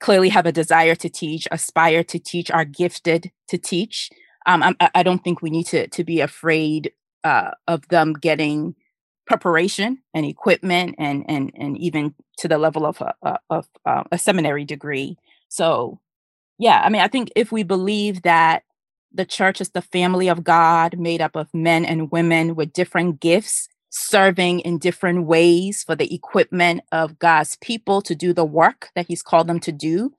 clearly 0.00 0.28
have 0.28 0.46
a 0.46 0.52
desire 0.52 0.94
to 0.94 1.08
teach 1.08 1.46
aspire 1.50 2.02
to 2.02 2.18
teach 2.18 2.50
are 2.50 2.64
gifted 2.64 3.30
to 3.48 3.58
teach 3.58 4.10
um, 4.46 4.62
I, 4.80 4.90
I 4.94 5.02
don't 5.02 5.22
think 5.22 5.42
we 5.42 5.50
need 5.50 5.66
to 5.66 5.88
to 5.88 6.04
be 6.04 6.20
afraid 6.20 6.92
uh, 7.24 7.52
of 7.68 7.86
them 7.88 8.14
getting 8.14 8.74
preparation 9.26 9.98
and 10.14 10.26
equipment 10.26 10.94
and 10.98 11.24
and 11.28 11.52
and 11.54 11.78
even 11.78 12.14
to 12.38 12.48
the 12.48 12.58
level 12.58 12.86
of 12.86 13.00
a, 13.00 13.38
of 13.50 13.68
uh, 13.86 14.02
a 14.10 14.18
seminary 14.18 14.64
degree 14.64 15.16
so 15.48 16.00
yeah 16.58 16.80
i 16.84 16.88
mean 16.88 17.02
i 17.02 17.08
think 17.08 17.30
if 17.36 17.52
we 17.52 17.62
believe 17.62 18.22
that 18.22 18.64
the 19.14 19.24
church 19.24 19.60
is 19.60 19.70
the 19.70 19.82
family 19.82 20.28
of 20.28 20.42
god 20.42 20.98
made 20.98 21.20
up 21.20 21.36
of 21.36 21.52
men 21.54 21.84
and 21.84 22.10
women 22.10 22.54
with 22.54 22.72
different 22.72 23.20
gifts 23.20 23.68
serving 23.92 24.60
in 24.60 24.78
different 24.78 25.26
ways 25.26 25.84
for 25.84 25.94
the 25.94 26.12
equipment 26.12 26.80
of 26.90 27.18
God's 27.18 27.56
people 27.60 28.00
to 28.02 28.14
do 28.14 28.32
the 28.32 28.44
work 28.44 28.88
that 28.94 29.06
He's 29.06 29.22
called 29.22 29.46
them 29.46 29.60
to 29.60 29.72
do, 29.72 30.12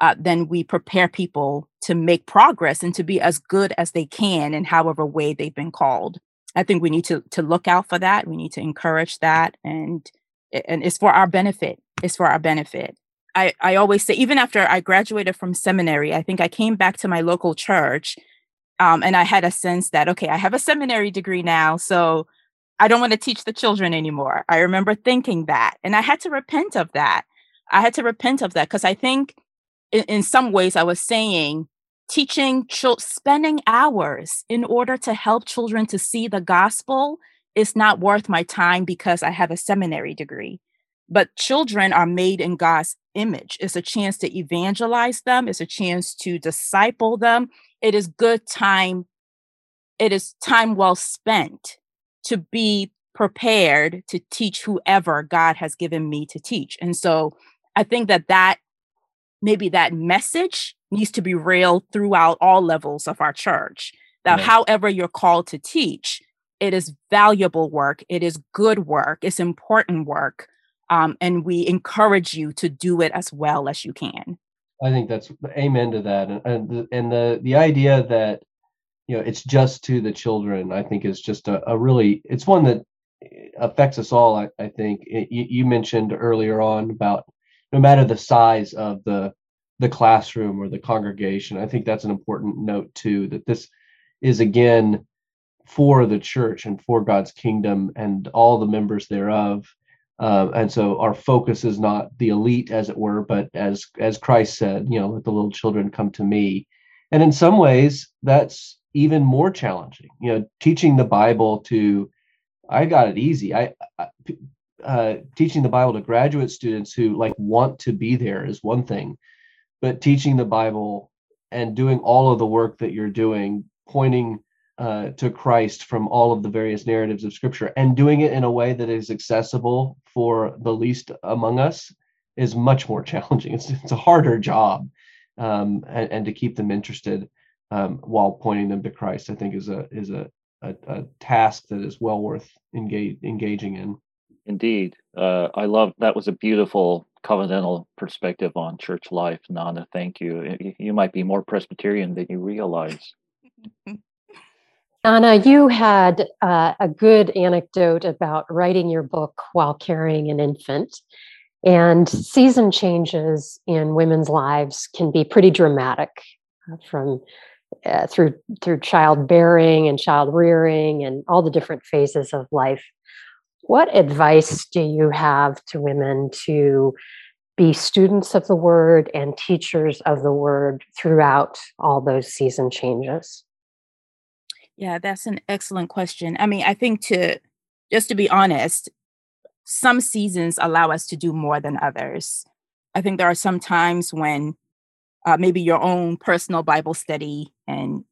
uh, 0.00 0.14
then 0.18 0.46
we 0.46 0.62
prepare 0.62 1.08
people 1.08 1.68
to 1.82 1.94
make 1.94 2.26
progress 2.26 2.82
and 2.82 2.94
to 2.94 3.02
be 3.02 3.20
as 3.20 3.38
good 3.38 3.72
as 3.78 3.92
they 3.92 4.04
can 4.04 4.52
in 4.52 4.64
however 4.64 5.06
way 5.06 5.32
they've 5.32 5.54
been 5.54 5.72
called. 5.72 6.18
I 6.54 6.62
think 6.62 6.82
we 6.82 6.90
need 6.90 7.04
to 7.06 7.22
to 7.30 7.42
look 7.42 7.68
out 7.68 7.88
for 7.88 7.98
that. 7.98 8.26
We 8.26 8.36
need 8.36 8.52
to 8.52 8.60
encourage 8.60 9.18
that, 9.20 9.56
and 9.64 10.08
and 10.52 10.84
it's 10.84 10.98
for 10.98 11.12
our 11.12 11.26
benefit. 11.26 11.80
It's 12.02 12.16
for 12.16 12.26
our 12.26 12.38
benefit. 12.38 12.96
I, 13.34 13.52
I 13.60 13.74
always 13.74 14.04
say, 14.04 14.14
even 14.14 14.38
after 14.38 14.60
I 14.60 14.80
graduated 14.80 15.34
from 15.34 15.54
seminary, 15.54 16.14
I 16.14 16.22
think 16.22 16.40
I 16.40 16.48
came 16.48 16.76
back 16.76 16.96
to 16.98 17.08
my 17.08 17.20
local 17.20 17.54
church 17.54 18.16
um, 18.78 19.02
and 19.02 19.16
I 19.16 19.22
had 19.22 19.44
a 19.44 19.50
sense 19.50 19.90
that, 19.90 20.08
okay, 20.08 20.28
I 20.28 20.36
have 20.36 20.54
a 20.54 20.58
seminary 20.58 21.10
degree 21.10 21.42
now. 21.42 21.76
So 21.76 22.26
I 22.78 22.88
don't 22.88 23.00
want 23.00 23.12
to 23.12 23.18
teach 23.18 23.44
the 23.44 23.52
children 23.52 23.94
anymore. 23.94 24.44
I 24.48 24.58
remember 24.58 24.94
thinking 24.94 25.46
that. 25.46 25.76
And 25.84 25.94
I 25.94 26.00
had 26.00 26.20
to 26.20 26.30
repent 26.30 26.76
of 26.76 26.90
that. 26.92 27.22
I 27.70 27.80
had 27.80 27.94
to 27.94 28.02
repent 28.02 28.42
of 28.42 28.54
that 28.54 28.68
because 28.68 28.84
I 28.84 28.94
think 28.94 29.34
in, 29.92 30.04
in, 30.04 30.22
some 30.22 30.52
ways 30.52 30.76
I 30.76 30.82
was 30.82 31.00
saying 31.00 31.68
teaching, 32.08 32.66
ch- 32.68 32.86
spending 32.98 33.60
hours 33.66 34.44
in 34.48 34.64
order 34.64 34.96
to 34.98 35.14
help 35.14 35.44
children 35.46 35.86
to 35.86 35.98
see 35.98 36.28
the 36.28 36.40
gospel 36.40 37.18
is 37.54 37.76
not 37.76 38.00
worth 38.00 38.28
my 38.28 38.42
time 38.42 38.84
because 38.84 39.22
I 39.22 39.30
have 39.30 39.50
a 39.50 39.56
seminary 39.56 40.14
degree. 40.14 40.60
but 41.08 41.34
children 41.36 41.92
are 41.92 42.06
made 42.06 42.40
in 42.40 42.56
God's 42.56 42.96
image. 43.14 43.58
It's 43.60 43.76
a 43.76 43.82
chance 43.82 44.16
to 44.18 44.38
evangelize 44.38 45.20
them, 45.22 45.48
it's 45.48 45.60
a 45.60 45.66
chance 45.66 46.14
to 46.16 46.38
disciple 46.38 47.16
them. 47.18 47.48
It 47.82 47.94
is 47.94 48.06
good 48.08 48.46
time, 48.48 49.06
it 49.98 50.12
is 50.12 50.34
time 50.42 50.76
well 50.76 50.96
spent 50.96 51.78
to 52.26 52.38
be 52.38 52.92
prepared 53.14 54.02
to 54.08 54.20
teach 54.30 54.62
whoever 54.64 55.22
God 55.22 55.56
has 55.56 55.74
given 55.74 56.08
me 56.08 56.26
to 56.26 56.40
teach. 56.40 56.76
And 56.80 56.96
so 56.96 57.36
I 57.76 57.84
think 57.84 58.08
that 58.08 58.28
that 58.28 58.58
maybe 59.44 59.68
that 59.68 59.92
message 59.92 60.74
needs 60.90 61.12
to 61.12 61.22
be 61.22 61.34
real 61.34 61.84
throughout 61.92 62.38
all 62.40 62.62
levels 62.62 63.06
of 63.06 63.20
our 63.20 63.32
church. 63.32 63.92
That 64.24 64.38
yeah. 64.38 64.46
however 64.46 64.88
you're 64.88 65.06
called 65.06 65.46
to 65.48 65.58
teach, 65.58 66.22
it 66.60 66.72
is 66.72 66.94
valuable 67.10 67.70
work, 67.70 68.02
it 68.08 68.22
is 68.22 68.40
good 68.54 68.86
work, 68.86 69.18
it's 69.22 69.38
important 69.38 70.06
work. 70.06 70.48
Um, 70.88 71.16
and 71.20 71.44
we 71.44 71.66
encourage 71.66 72.34
you 72.34 72.52
to 72.54 72.68
do 72.68 73.02
it 73.02 73.12
as 73.12 73.32
well 73.32 73.68
as 73.68 73.84
you 73.84 73.92
can. 73.92 74.38
I 74.82 74.90
think 74.90 75.08
that's 75.08 75.30
amen 75.56 75.92
to 75.92 76.02
that, 76.02 76.28
and 76.28 76.42
and 76.44 76.68
the, 76.68 76.88
and 76.92 77.12
the 77.12 77.40
the 77.42 77.54
idea 77.54 78.06
that 78.08 78.42
you 79.06 79.16
know 79.16 79.22
it's 79.22 79.42
just 79.42 79.84
to 79.84 80.00
the 80.00 80.12
children, 80.12 80.72
I 80.72 80.82
think 80.82 81.04
is 81.04 81.20
just 81.20 81.48
a, 81.48 81.62
a 81.70 81.78
really 81.78 82.20
it's 82.24 82.46
one 82.46 82.64
that 82.64 82.82
affects 83.58 83.98
us 83.98 84.12
all. 84.12 84.36
I, 84.36 84.48
I 84.58 84.68
think 84.68 85.04
it, 85.06 85.28
you, 85.30 85.46
you 85.48 85.66
mentioned 85.66 86.12
earlier 86.12 86.60
on 86.60 86.90
about 86.90 87.24
no 87.74 87.80
matter 87.80 88.04
the 88.04 88.16
size 88.16 88.72
of 88.72 89.02
the 89.04 89.34
the 89.80 89.88
classroom 89.88 90.60
or 90.60 90.68
the 90.68 90.78
congregation. 90.78 91.58
I 91.58 91.66
think 91.66 91.84
that's 91.84 92.04
an 92.04 92.12
important 92.12 92.56
note 92.56 92.94
too. 92.94 93.26
That 93.26 93.44
this 93.44 93.68
is 94.22 94.38
again 94.38 95.04
for 95.66 96.06
the 96.06 96.20
church 96.20 96.66
and 96.66 96.80
for 96.80 97.02
God's 97.02 97.32
kingdom 97.32 97.90
and 97.96 98.28
all 98.28 98.58
the 98.58 98.66
members 98.66 99.08
thereof. 99.08 99.66
Um, 100.20 100.52
and 100.54 100.70
so 100.70 101.00
our 101.00 101.14
focus 101.14 101.64
is 101.64 101.80
not 101.80 102.16
the 102.18 102.28
elite, 102.28 102.70
as 102.70 102.88
it 102.90 102.96
were, 102.96 103.22
but 103.22 103.48
as 103.54 103.86
as 103.98 104.18
Christ 104.18 104.56
said, 104.56 104.86
you 104.88 105.00
know, 105.00 105.08
let 105.08 105.24
the 105.24 105.32
little 105.32 105.50
children 105.50 105.90
come 105.90 106.12
to 106.12 106.22
me. 106.22 106.68
And 107.10 107.24
in 107.24 107.32
some 107.32 107.58
ways, 107.58 108.08
that's 108.22 108.78
even 108.94 109.24
more 109.24 109.50
challenging. 109.50 110.10
You 110.20 110.32
know, 110.32 110.44
teaching 110.60 110.96
the 110.96 111.04
Bible 111.04 111.58
to, 111.70 112.08
I 112.70 112.84
got 112.84 113.08
it 113.08 113.18
easy. 113.18 113.52
I, 113.52 113.72
I 113.98 114.06
uh, 114.84 115.16
teaching 115.36 115.62
the 115.62 115.68
Bible 115.68 115.94
to 115.94 116.00
graduate 116.00 116.50
students 116.50 116.92
who 116.92 117.16
like 117.16 117.34
want 117.38 117.78
to 117.80 117.92
be 117.92 118.16
there 118.16 118.44
is 118.44 118.62
one 118.62 118.84
thing, 118.84 119.18
but 119.80 120.00
teaching 120.00 120.36
the 120.36 120.44
Bible 120.44 121.10
and 121.50 121.74
doing 121.74 121.98
all 122.00 122.32
of 122.32 122.38
the 122.38 122.46
work 122.46 122.78
that 122.78 122.92
you're 122.92 123.10
doing, 123.10 123.64
pointing 123.88 124.40
uh, 124.78 125.10
to 125.10 125.30
Christ 125.30 125.84
from 125.84 126.08
all 126.08 126.32
of 126.32 126.42
the 126.42 126.48
various 126.48 126.86
narratives 126.86 127.24
of 127.24 127.32
Scripture, 127.32 127.72
and 127.76 127.96
doing 127.96 128.20
it 128.20 128.32
in 128.32 128.44
a 128.44 128.50
way 128.50 128.72
that 128.72 128.88
is 128.88 129.10
accessible 129.10 129.96
for 130.06 130.56
the 130.60 130.72
least 130.72 131.10
among 131.22 131.60
us 131.60 131.94
is 132.36 132.54
much 132.54 132.88
more 132.88 133.02
challenging. 133.12 133.54
It's 133.54 133.70
it's 133.70 133.92
a 133.92 133.96
harder 133.96 134.38
job, 134.38 134.88
um, 135.38 135.84
and, 135.88 136.10
and 136.10 136.24
to 136.26 136.32
keep 136.32 136.56
them 136.56 136.70
interested 136.70 137.28
um, 137.70 137.98
while 137.98 138.32
pointing 138.32 138.68
them 138.68 138.82
to 138.82 138.90
Christ, 138.90 139.30
I 139.30 139.34
think 139.34 139.54
is 139.54 139.68
a 139.68 139.88
is 139.90 140.10
a 140.10 140.30
a, 140.64 140.74
a 140.88 141.04
task 141.20 141.68
that 141.68 141.82
is 141.82 142.00
well 142.00 142.20
worth 142.20 142.48
engage, 142.74 143.18
engaging 143.22 143.76
in. 143.76 143.96
Indeed. 144.46 144.96
Uh, 145.16 145.48
I 145.54 145.64
love 145.66 145.92
that 145.98 146.16
was 146.16 146.28
a 146.28 146.32
beautiful 146.32 147.06
covenantal 147.24 147.86
perspective 147.96 148.52
on 148.56 148.76
church 148.78 149.10
life, 149.10 149.40
Nana. 149.48 149.86
Thank 149.92 150.20
you. 150.20 150.74
You 150.78 150.92
might 150.92 151.12
be 151.12 151.22
more 151.22 151.42
Presbyterian 151.42 152.14
than 152.14 152.26
you 152.28 152.38
realize. 152.38 153.14
Nana, 155.04 155.36
you 155.36 155.68
had 155.68 156.26
uh, 156.42 156.74
a 156.80 156.88
good 156.88 157.30
anecdote 157.30 158.04
about 158.04 158.44
writing 158.50 158.88
your 158.88 159.02
book 159.02 159.42
while 159.52 159.74
carrying 159.74 160.30
an 160.30 160.40
infant. 160.40 161.00
And 161.64 162.06
season 162.08 162.70
changes 162.70 163.58
in 163.66 163.94
women's 163.94 164.28
lives 164.28 164.86
can 164.94 165.10
be 165.10 165.24
pretty 165.24 165.50
dramatic 165.50 166.10
uh, 166.70 166.76
from 166.90 167.22
uh, 167.86 168.06
through 168.06 168.34
through 168.60 168.80
childbearing 168.80 169.88
and 169.88 169.98
child 169.98 170.32
rearing 170.32 171.04
and 171.04 171.24
all 171.26 171.42
the 171.42 171.50
different 171.50 171.82
phases 171.82 172.32
of 172.32 172.46
life. 172.52 172.84
What 173.66 173.94
advice 173.96 174.66
do 174.66 174.80
you 174.80 175.10
have 175.10 175.64
to 175.66 175.80
women 175.80 176.30
to 176.44 176.94
be 177.56 177.72
students 177.72 178.34
of 178.34 178.46
the 178.46 178.56
word 178.56 179.10
and 179.14 179.36
teachers 179.38 180.00
of 180.02 180.22
the 180.22 180.32
word 180.32 180.84
throughout 180.98 181.58
all 181.78 182.00
those 182.00 182.28
season 182.28 182.70
changes? 182.70 183.44
Yeah, 184.76 184.98
that's 184.98 185.26
an 185.26 185.40
excellent 185.48 185.88
question. 185.88 186.36
I 186.38 186.46
mean, 186.46 186.64
I 186.66 186.74
think 186.74 187.00
to 187.06 187.38
just 187.92 188.08
to 188.08 188.14
be 188.14 188.28
honest, 188.28 188.90
some 189.64 190.00
seasons 190.00 190.58
allow 190.60 190.90
us 190.90 191.06
to 191.06 191.16
do 191.16 191.32
more 191.32 191.60
than 191.60 191.78
others. 191.80 192.44
I 192.94 193.00
think 193.00 193.18
there 193.18 193.30
are 193.30 193.34
some 193.34 193.60
times 193.60 194.12
when 194.12 194.56
uh, 195.24 195.36
maybe 195.38 195.62
your 195.62 195.80
own 195.80 196.16
personal 196.16 196.62
Bible 196.62 196.92
study 196.92 197.52
and 197.66 198.04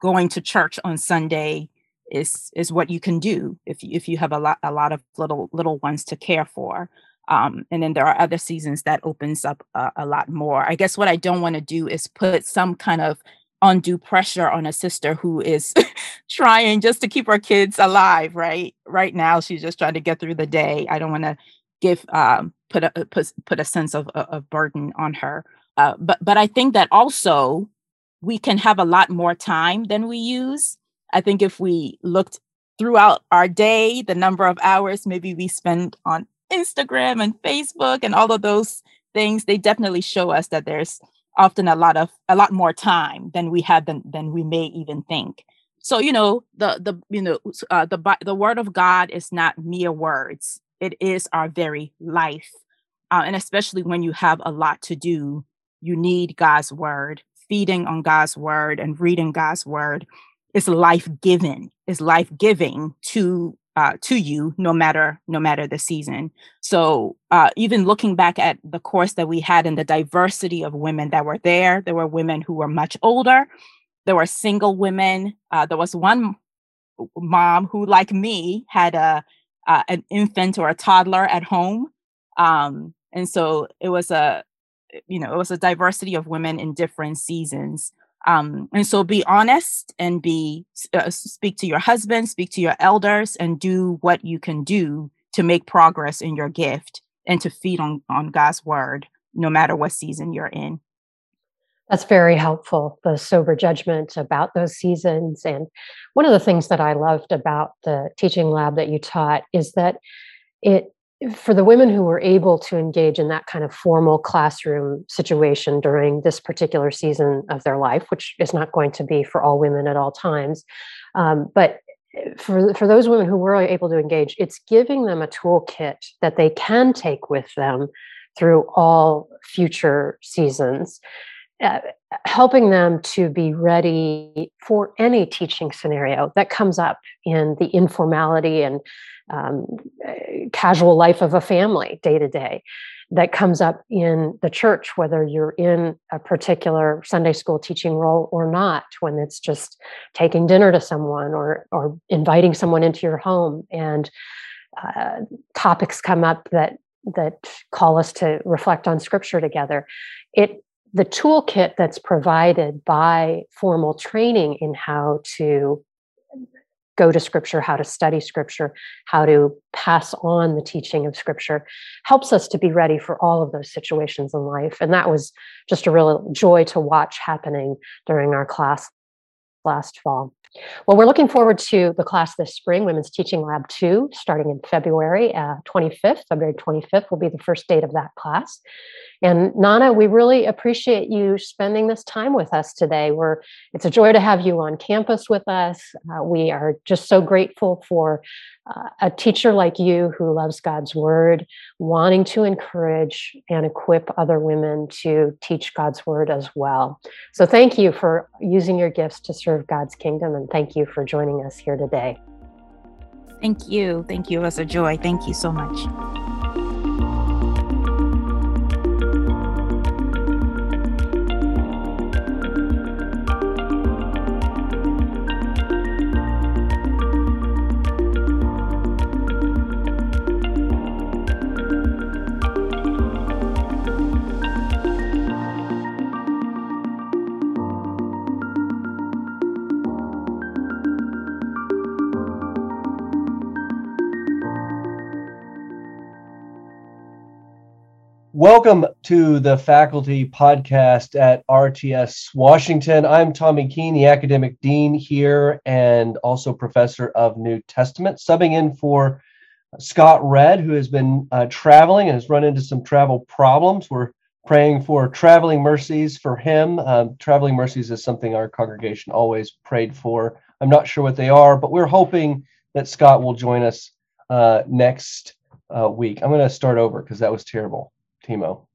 going 0.00 0.28
to 0.30 0.40
church 0.40 0.78
on 0.82 0.96
Sunday 0.96 1.68
is 2.12 2.50
is 2.54 2.70
what 2.70 2.90
you 2.90 3.00
can 3.00 3.18
do 3.18 3.58
if 3.66 3.82
you, 3.82 3.90
if 3.92 4.06
you 4.06 4.18
have 4.18 4.32
a 4.32 4.38
lot 4.38 4.58
a 4.62 4.70
lot 4.70 4.92
of 4.92 5.02
little 5.16 5.48
little 5.52 5.78
ones 5.78 6.04
to 6.04 6.16
care 6.16 6.44
for. 6.44 6.88
Um, 7.28 7.64
and 7.70 7.82
then 7.82 7.94
there 7.94 8.06
are 8.06 8.20
other 8.20 8.36
seasons 8.36 8.82
that 8.82 9.00
opens 9.04 9.44
up 9.44 9.64
a, 9.74 9.92
a 9.96 10.06
lot 10.06 10.28
more. 10.28 10.68
I 10.68 10.74
guess 10.74 10.98
what 10.98 11.08
I 11.08 11.16
don't 11.16 11.40
want 11.40 11.54
to 11.54 11.60
do 11.60 11.88
is 11.88 12.06
put 12.08 12.44
some 12.44 12.74
kind 12.74 13.00
of 13.00 13.18
undue 13.62 13.96
pressure 13.96 14.50
on 14.50 14.66
a 14.66 14.72
sister 14.72 15.14
who 15.14 15.40
is 15.40 15.72
trying 16.28 16.80
just 16.80 17.00
to 17.00 17.08
keep 17.08 17.26
her 17.28 17.38
kids 17.38 17.78
alive. 17.78 18.36
Right, 18.36 18.74
right 18.86 19.14
now 19.14 19.40
she's 19.40 19.62
just 19.62 19.78
trying 19.78 19.94
to 19.94 20.00
get 20.00 20.20
through 20.20 20.34
the 20.34 20.46
day. 20.46 20.86
I 20.90 20.98
don't 20.98 21.12
want 21.12 21.24
to 21.24 21.36
give 21.80 22.04
um, 22.12 22.52
put 22.68 22.84
a 22.84 22.90
put, 23.10 23.32
put 23.46 23.60
a 23.60 23.64
sense 23.64 23.94
of, 23.94 24.08
of 24.08 24.50
burden 24.50 24.92
on 24.96 25.14
her. 25.14 25.44
Uh, 25.76 25.94
but 25.98 26.18
but 26.20 26.36
I 26.36 26.48
think 26.48 26.74
that 26.74 26.88
also 26.90 27.68
we 28.20 28.38
can 28.38 28.58
have 28.58 28.78
a 28.78 28.84
lot 28.84 29.10
more 29.10 29.34
time 29.34 29.84
than 29.84 30.08
we 30.08 30.18
use 30.18 30.76
I 31.12 31.20
think 31.20 31.42
if 31.42 31.60
we 31.60 31.98
looked 32.02 32.40
throughout 32.78 33.22
our 33.30 33.48
day, 33.48 34.02
the 34.02 34.14
number 34.14 34.46
of 34.46 34.58
hours 34.62 35.06
maybe 35.06 35.34
we 35.34 35.48
spend 35.48 35.96
on 36.04 36.26
Instagram 36.52 37.22
and 37.22 37.40
Facebook 37.42 38.00
and 38.02 38.14
all 38.14 38.32
of 38.32 38.42
those 38.42 38.82
things, 39.14 39.44
they 39.44 39.58
definitely 39.58 40.00
show 40.00 40.30
us 40.30 40.48
that 40.48 40.64
there's 40.64 41.00
often 41.36 41.68
a 41.68 41.76
lot 41.76 41.96
of 41.96 42.10
a 42.28 42.36
lot 42.36 42.52
more 42.52 42.72
time 42.72 43.30
than 43.32 43.50
we 43.50 43.62
have 43.62 43.86
than 43.86 44.02
than 44.04 44.32
we 44.32 44.42
may 44.42 44.64
even 44.64 45.02
think. 45.02 45.44
So 45.80 45.98
you 45.98 46.12
know 46.12 46.44
the 46.56 46.78
the 46.80 47.00
you 47.10 47.22
know 47.22 47.38
uh, 47.70 47.86
the 47.86 48.16
the 48.24 48.34
word 48.34 48.58
of 48.58 48.72
God 48.72 49.10
is 49.10 49.32
not 49.32 49.58
mere 49.58 49.92
words; 49.92 50.60
it 50.80 50.94
is 51.00 51.28
our 51.32 51.48
very 51.48 51.92
life, 52.00 52.50
uh, 53.10 53.22
and 53.24 53.36
especially 53.36 53.82
when 53.82 54.02
you 54.02 54.12
have 54.12 54.40
a 54.44 54.52
lot 54.52 54.82
to 54.82 54.96
do, 54.96 55.44
you 55.80 55.96
need 55.96 56.36
God's 56.36 56.72
word. 56.72 57.22
Feeding 57.48 57.86
on 57.86 58.00
God's 58.00 58.34
word 58.34 58.80
and 58.80 58.98
reading 58.98 59.30
God's 59.30 59.66
word 59.66 60.06
is 60.54 60.68
life 60.68 61.08
giving 61.20 61.70
is 61.86 62.00
life 62.00 62.30
giving 62.36 62.94
to 63.02 63.56
uh, 63.74 63.94
to 64.02 64.16
you 64.16 64.54
no 64.58 64.72
matter 64.72 65.18
no 65.28 65.40
matter 65.40 65.66
the 65.66 65.78
season. 65.78 66.30
So 66.60 67.16
uh, 67.30 67.50
even 67.56 67.84
looking 67.84 68.16
back 68.16 68.38
at 68.38 68.58
the 68.62 68.78
course 68.80 69.14
that 69.14 69.28
we 69.28 69.40
had 69.40 69.66
and 69.66 69.78
the 69.78 69.84
diversity 69.84 70.62
of 70.62 70.74
women 70.74 71.10
that 71.10 71.24
were 71.24 71.38
there 71.38 71.80
there 71.80 71.94
were 71.94 72.06
women 72.06 72.42
who 72.42 72.54
were 72.54 72.68
much 72.68 72.96
older 73.02 73.46
there 74.04 74.16
were 74.16 74.26
single 74.26 74.76
women 74.76 75.34
uh, 75.50 75.64
there 75.66 75.78
was 75.78 75.94
one 75.94 76.36
mom 77.16 77.66
who 77.66 77.86
like 77.86 78.12
me 78.12 78.64
had 78.68 78.94
a 78.94 79.24
uh, 79.66 79.82
an 79.88 80.04
infant 80.10 80.58
or 80.58 80.68
a 80.68 80.74
toddler 80.74 81.24
at 81.24 81.44
home. 81.44 81.88
Um, 82.36 82.94
and 83.12 83.28
so 83.28 83.68
it 83.80 83.90
was 83.90 84.10
a 84.10 84.44
you 85.06 85.18
know 85.18 85.32
it 85.32 85.38
was 85.38 85.50
a 85.50 85.56
diversity 85.56 86.14
of 86.14 86.26
women 86.26 86.58
in 86.58 86.74
different 86.74 87.16
seasons 87.16 87.92
um, 88.26 88.68
and 88.72 88.86
so 88.86 89.04
be 89.04 89.24
honest 89.24 89.94
and 89.98 90.22
be 90.22 90.64
uh, 90.92 91.10
speak 91.10 91.56
to 91.58 91.66
your 91.66 91.78
husband, 91.78 92.28
speak 92.28 92.50
to 92.50 92.60
your 92.60 92.76
elders, 92.78 93.36
and 93.36 93.58
do 93.58 93.98
what 94.00 94.24
you 94.24 94.38
can 94.38 94.64
do 94.64 95.10
to 95.34 95.42
make 95.42 95.66
progress 95.66 96.20
in 96.20 96.36
your 96.36 96.48
gift 96.48 97.02
and 97.26 97.40
to 97.40 97.50
feed 97.50 97.80
on, 97.80 98.02
on 98.08 98.28
God's 98.28 98.64
word, 98.64 99.06
no 99.34 99.48
matter 99.48 99.74
what 99.74 99.92
season 99.92 100.32
you're 100.32 100.46
in. 100.46 100.80
That's 101.88 102.04
very 102.04 102.36
helpful, 102.36 102.98
the 103.04 103.16
sober 103.16 103.54
judgment 103.54 104.16
about 104.16 104.54
those 104.54 104.74
seasons. 104.74 105.44
And 105.44 105.66
one 106.14 106.24
of 106.24 106.32
the 106.32 106.40
things 106.40 106.68
that 106.68 106.80
I 106.80 106.94
loved 106.94 107.32
about 107.32 107.72
the 107.84 108.08
teaching 108.16 108.50
lab 108.50 108.76
that 108.76 108.88
you 108.88 108.98
taught 108.98 109.42
is 109.52 109.72
that 109.72 109.96
it 110.62 110.94
for 111.30 111.54
the 111.54 111.64
women 111.64 111.88
who 111.88 112.02
were 112.02 112.20
able 112.20 112.58
to 112.58 112.76
engage 112.76 113.18
in 113.18 113.28
that 113.28 113.46
kind 113.46 113.64
of 113.64 113.74
formal 113.74 114.18
classroom 114.18 115.04
situation 115.08 115.80
during 115.80 116.22
this 116.22 116.40
particular 116.40 116.90
season 116.90 117.42
of 117.50 117.62
their 117.64 117.78
life, 117.78 118.04
which 118.10 118.34
is 118.38 118.54
not 118.54 118.72
going 118.72 118.90
to 118.92 119.04
be 119.04 119.22
for 119.22 119.42
all 119.42 119.58
women 119.58 119.86
at 119.86 119.96
all 119.96 120.12
times, 120.12 120.64
um, 121.14 121.50
but 121.54 121.80
for 122.36 122.74
for 122.74 122.86
those 122.86 123.08
women 123.08 123.26
who 123.26 123.36
were 123.36 123.56
able 123.56 123.88
to 123.88 123.98
engage, 123.98 124.34
it's 124.38 124.60
giving 124.68 125.06
them 125.06 125.22
a 125.22 125.26
toolkit 125.28 125.96
that 126.20 126.36
they 126.36 126.50
can 126.50 126.92
take 126.92 127.30
with 127.30 127.52
them 127.56 127.88
through 128.36 128.66
all 128.74 129.28
future 129.44 130.18
seasons. 130.22 131.00
Uh, 131.62 131.80
helping 132.26 132.70
them 132.70 133.00
to 133.02 133.28
be 133.28 133.54
ready 133.54 134.50
for 134.60 134.92
any 134.98 135.24
teaching 135.24 135.70
scenario 135.70 136.32
that 136.34 136.50
comes 136.50 136.78
up 136.78 136.98
in 137.24 137.56
the 137.60 137.66
informality 137.66 138.62
and 138.62 138.80
um, 139.30 139.64
casual 140.52 140.96
life 140.96 141.22
of 141.22 141.34
a 141.34 141.40
family 141.40 142.00
day 142.02 142.18
to 142.18 142.28
day 142.28 142.62
that 143.12 143.30
comes 143.30 143.60
up 143.60 143.84
in 143.90 144.38
the 144.42 144.50
church, 144.50 144.96
whether 144.96 145.22
you're 145.22 145.54
in 145.58 145.96
a 146.10 146.18
particular 146.18 147.02
Sunday 147.04 147.32
school 147.32 147.58
teaching 147.58 147.94
role 147.94 148.28
or 148.32 148.50
not, 148.50 148.84
when 149.00 149.18
it's 149.18 149.38
just 149.38 149.80
taking 150.14 150.46
dinner 150.46 150.72
to 150.72 150.80
someone 150.80 151.32
or 151.34 151.66
or 151.70 151.98
inviting 152.08 152.54
someone 152.54 152.82
into 152.82 153.06
your 153.06 153.18
home, 153.18 153.66
and 153.70 154.10
uh, 154.82 155.20
topics 155.54 156.00
come 156.00 156.24
up 156.24 156.48
that 156.50 156.78
that 157.14 157.34
call 157.70 157.98
us 157.98 158.12
to 158.14 158.40
reflect 158.44 158.88
on 158.88 158.98
Scripture 158.98 159.40
together. 159.40 159.86
It 160.32 160.64
the 160.92 161.04
toolkit 161.04 161.74
that's 161.76 161.98
provided 161.98 162.84
by 162.84 163.42
formal 163.50 163.94
training 163.94 164.58
in 164.60 164.74
how 164.74 165.20
to 165.36 165.82
go 166.96 167.10
to 167.10 167.18
scripture, 167.18 167.60
how 167.60 167.76
to 167.76 167.84
study 167.84 168.20
scripture, 168.20 168.74
how 169.06 169.24
to 169.24 169.50
pass 169.72 170.12
on 170.22 170.54
the 170.54 170.62
teaching 170.62 171.06
of 171.06 171.16
scripture 171.16 171.66
helps 172.04 172.32
us 172.32 172.46
to 172.48 172.58
be 172.58 172.70
ready 172.70 172.98
for 172.98 173.22
all 173.24 173.42
of 173.42 173.50
those 173.52 173.72
situations 173.72 174.34
in 174.34 174.40
life. 174.40 174.76
And 174.80 174.92
that 174.92 175.10
was 175.10 175.32
just 175.68 175.86
a 175.86 175.90
real 175.90 176.30
joy 176.32 176.64
to 176.64 176.80
watch 176.80 177.18
happening 177.18 177.76
during 178.06 178.34
our 178.34 178.44
class 178.44 178.90
last 179.64 180.00
fall. 180.00 180.32
Well, 180.86 180.98
we're 180.98 181.06
looking 181.06 181.28
forward 181.28 181.56
to 181.58 181.94
the 181.96 182.04
class 182.04 182.36
this 182.36 182.54
spring, 182.54 182.84
Women's 182.84 183.10
Teaching 183.10 183.40
Lab 183.40 183.68
2, 183.68 184.10
starting 184.12 184.50
in 184.50 184.60
February 184.68 185.34
uh, 185.34 185.56
25th. 185.64 186.24
February 186.28 186.52
25th 186.54 187.10
will 187.10 187.18
be 187.18 187.30
the 187.30 187.38
first 187.38 187.66
date 187.68 187.84
of 187.84 187.92
that 187.92 188.14
class. 188.16 188.60
And 189.22 189.54
Nana, 189.54 189.92
we 189.92 190.08
really 190.08 190.44
appreciate 190.44 191.08
you 191.08 191.38
spending 191.38 191.86
this 191.86 192.04
time 192.04 192.34
with 192.34 192.52
us 192.52 192.74
today. 192.74 193.12
We're 193.12 193.36
it's 193.72 193.84
a 193.84 193.90
joy 193.90 194.12
to 194.12 194.20
have 194.20 194.42
you 194.42 194.60
on 194.60 194.76
campus 194.76 195.30
with 195.30 195.46
us. 195.46 195.80
Uh, 196.10 196.22
we 196.24 196.50
are 196.50 196.74
just 196.84 197.08
so 197.08 197.22
grateful 197.22 197.84
for 197.88 198.22
a 199.00 199.10
teacher 199.10 199.52
like 199.52 199.78
you 199.78 200.12
who 200.16 200.32
loves 200.32 200.60
God's 200.60 200.94
word, 200.94 201.46
wanting 201.78 202.24
to 202.24 202.44
encourage 202.44 203.36
and 203.50 203.66
equip 203.66 204.08
other 204.16 204.38
women 204.38 204.86
to 205.02 205.36
teach 205.40 205.74
God's 205.74 206.06
word 206.06 206.30
as 206.30 206.50
well. 206.54 207.00
So 207.32 207.44
thank 207.44 207.76
you 207.76 207.92
for 207.92 208.28
using 208.40 208.78
your 208.78 208.90
gifts 208.90 209.20
to 209.20 209.34
serve 209.34 209.66
God's 209.66 209.94
kingdom 209.94 210.34
and 210.34 210.48
thank 210.50 210.76
you 210.76 210.86
for 210.86 211.04
joining 211.04 211.44
us 211.44 211.56
here 211.56 211.76
today. 211.76 212.18
Thank 213.40 213.68
you. 213.68 214.04
Thank 214.06 214.30
you. 214.30 214.40
It 214.40 214.44
was 214.44 214.58
a 214.60 214.64
joy. 214.64 214.96
Thank 214.96 215.26
you 215.26 215.34
so 215.34 215.50
much. 215.50 216.31
Welcome 248.42 248.86
to 249.04 249.38
the 249.38 249.56
faculty 249.56 250.28
podcast 250.28 251.14
at 251.14 251.46
RTS 251.46 252.34
Washington. 252.34 253.06
I'm 253.06 253.32
Tommy 253.32 253.68
Keene, 253.68 253.94
the 253.94 254.06
academic 254.06 254.60
dean 254.60 254.94
here 254.94 255.60
and 255.64 256.16
also 256.24 256.52
professor 256.52 257.10
of 257.10 257.36
New 257.36 257.60
Testament, 257.68 258.18
subbing 258.18 258.54
in 258.54 258.74
for 258.74 259.22
Scott 259.78 260.28
Redd, 260.28 260.58
who 260.58 260.72
has 260.72 260.88
been 260.88 261.28
uh, 261.30 261.46
traveling 261.50 262.08
and 262.08 262.16
has 262.16 262.28
run 262.28 262.42
into 262.42 262.60
some 262.60 262.82
travel 262.82 263.20
problems. 263.20 263.88
We're 263.88 264.10
praying 264.44 264.82
for 264.82 265.06
traveling 265.06 265.62
mercies 265.62 266.18
for 266.18 266.34
him. 266.34 266.80
Um, 266.80 267.14
traveling 267.20 267.54
mercies 267.54 267.92
is 267.92 268.02
something 268.02 268.34
our 268.34 268.48
congregation 268.48 269.12
always 269.12 269.52
prayed 269.64 269.94
for. 269.94 270.42
I'm 270.60 270.68
not 270.68 270.88
sure 270.88 271.04
what 271.04 271.14
they 271.14 271.28
are, 271.28 271.56
but 271.56 271.70
we're 271.70 271.86
hoping 271.86 272.44
that 272.74 272.88
Scott 272.88 273.22
will 273.22 273.34
join 273.34 273.62
us 273.62 273.92
uh, 274.30 274.64
next 274.66 275.36
uh, 275.70 275.88
week. 275.88 276.18
I'm 276.20 276.30
going 276.30 276.40
to 276.40 276.52
start 276.52 276.76
over 276.76 277.02
because 277.02 277.20
that 277.20 277.30
was 277.30 277.44
terrible. 277.44 277.92
Timo. 278.22 278.68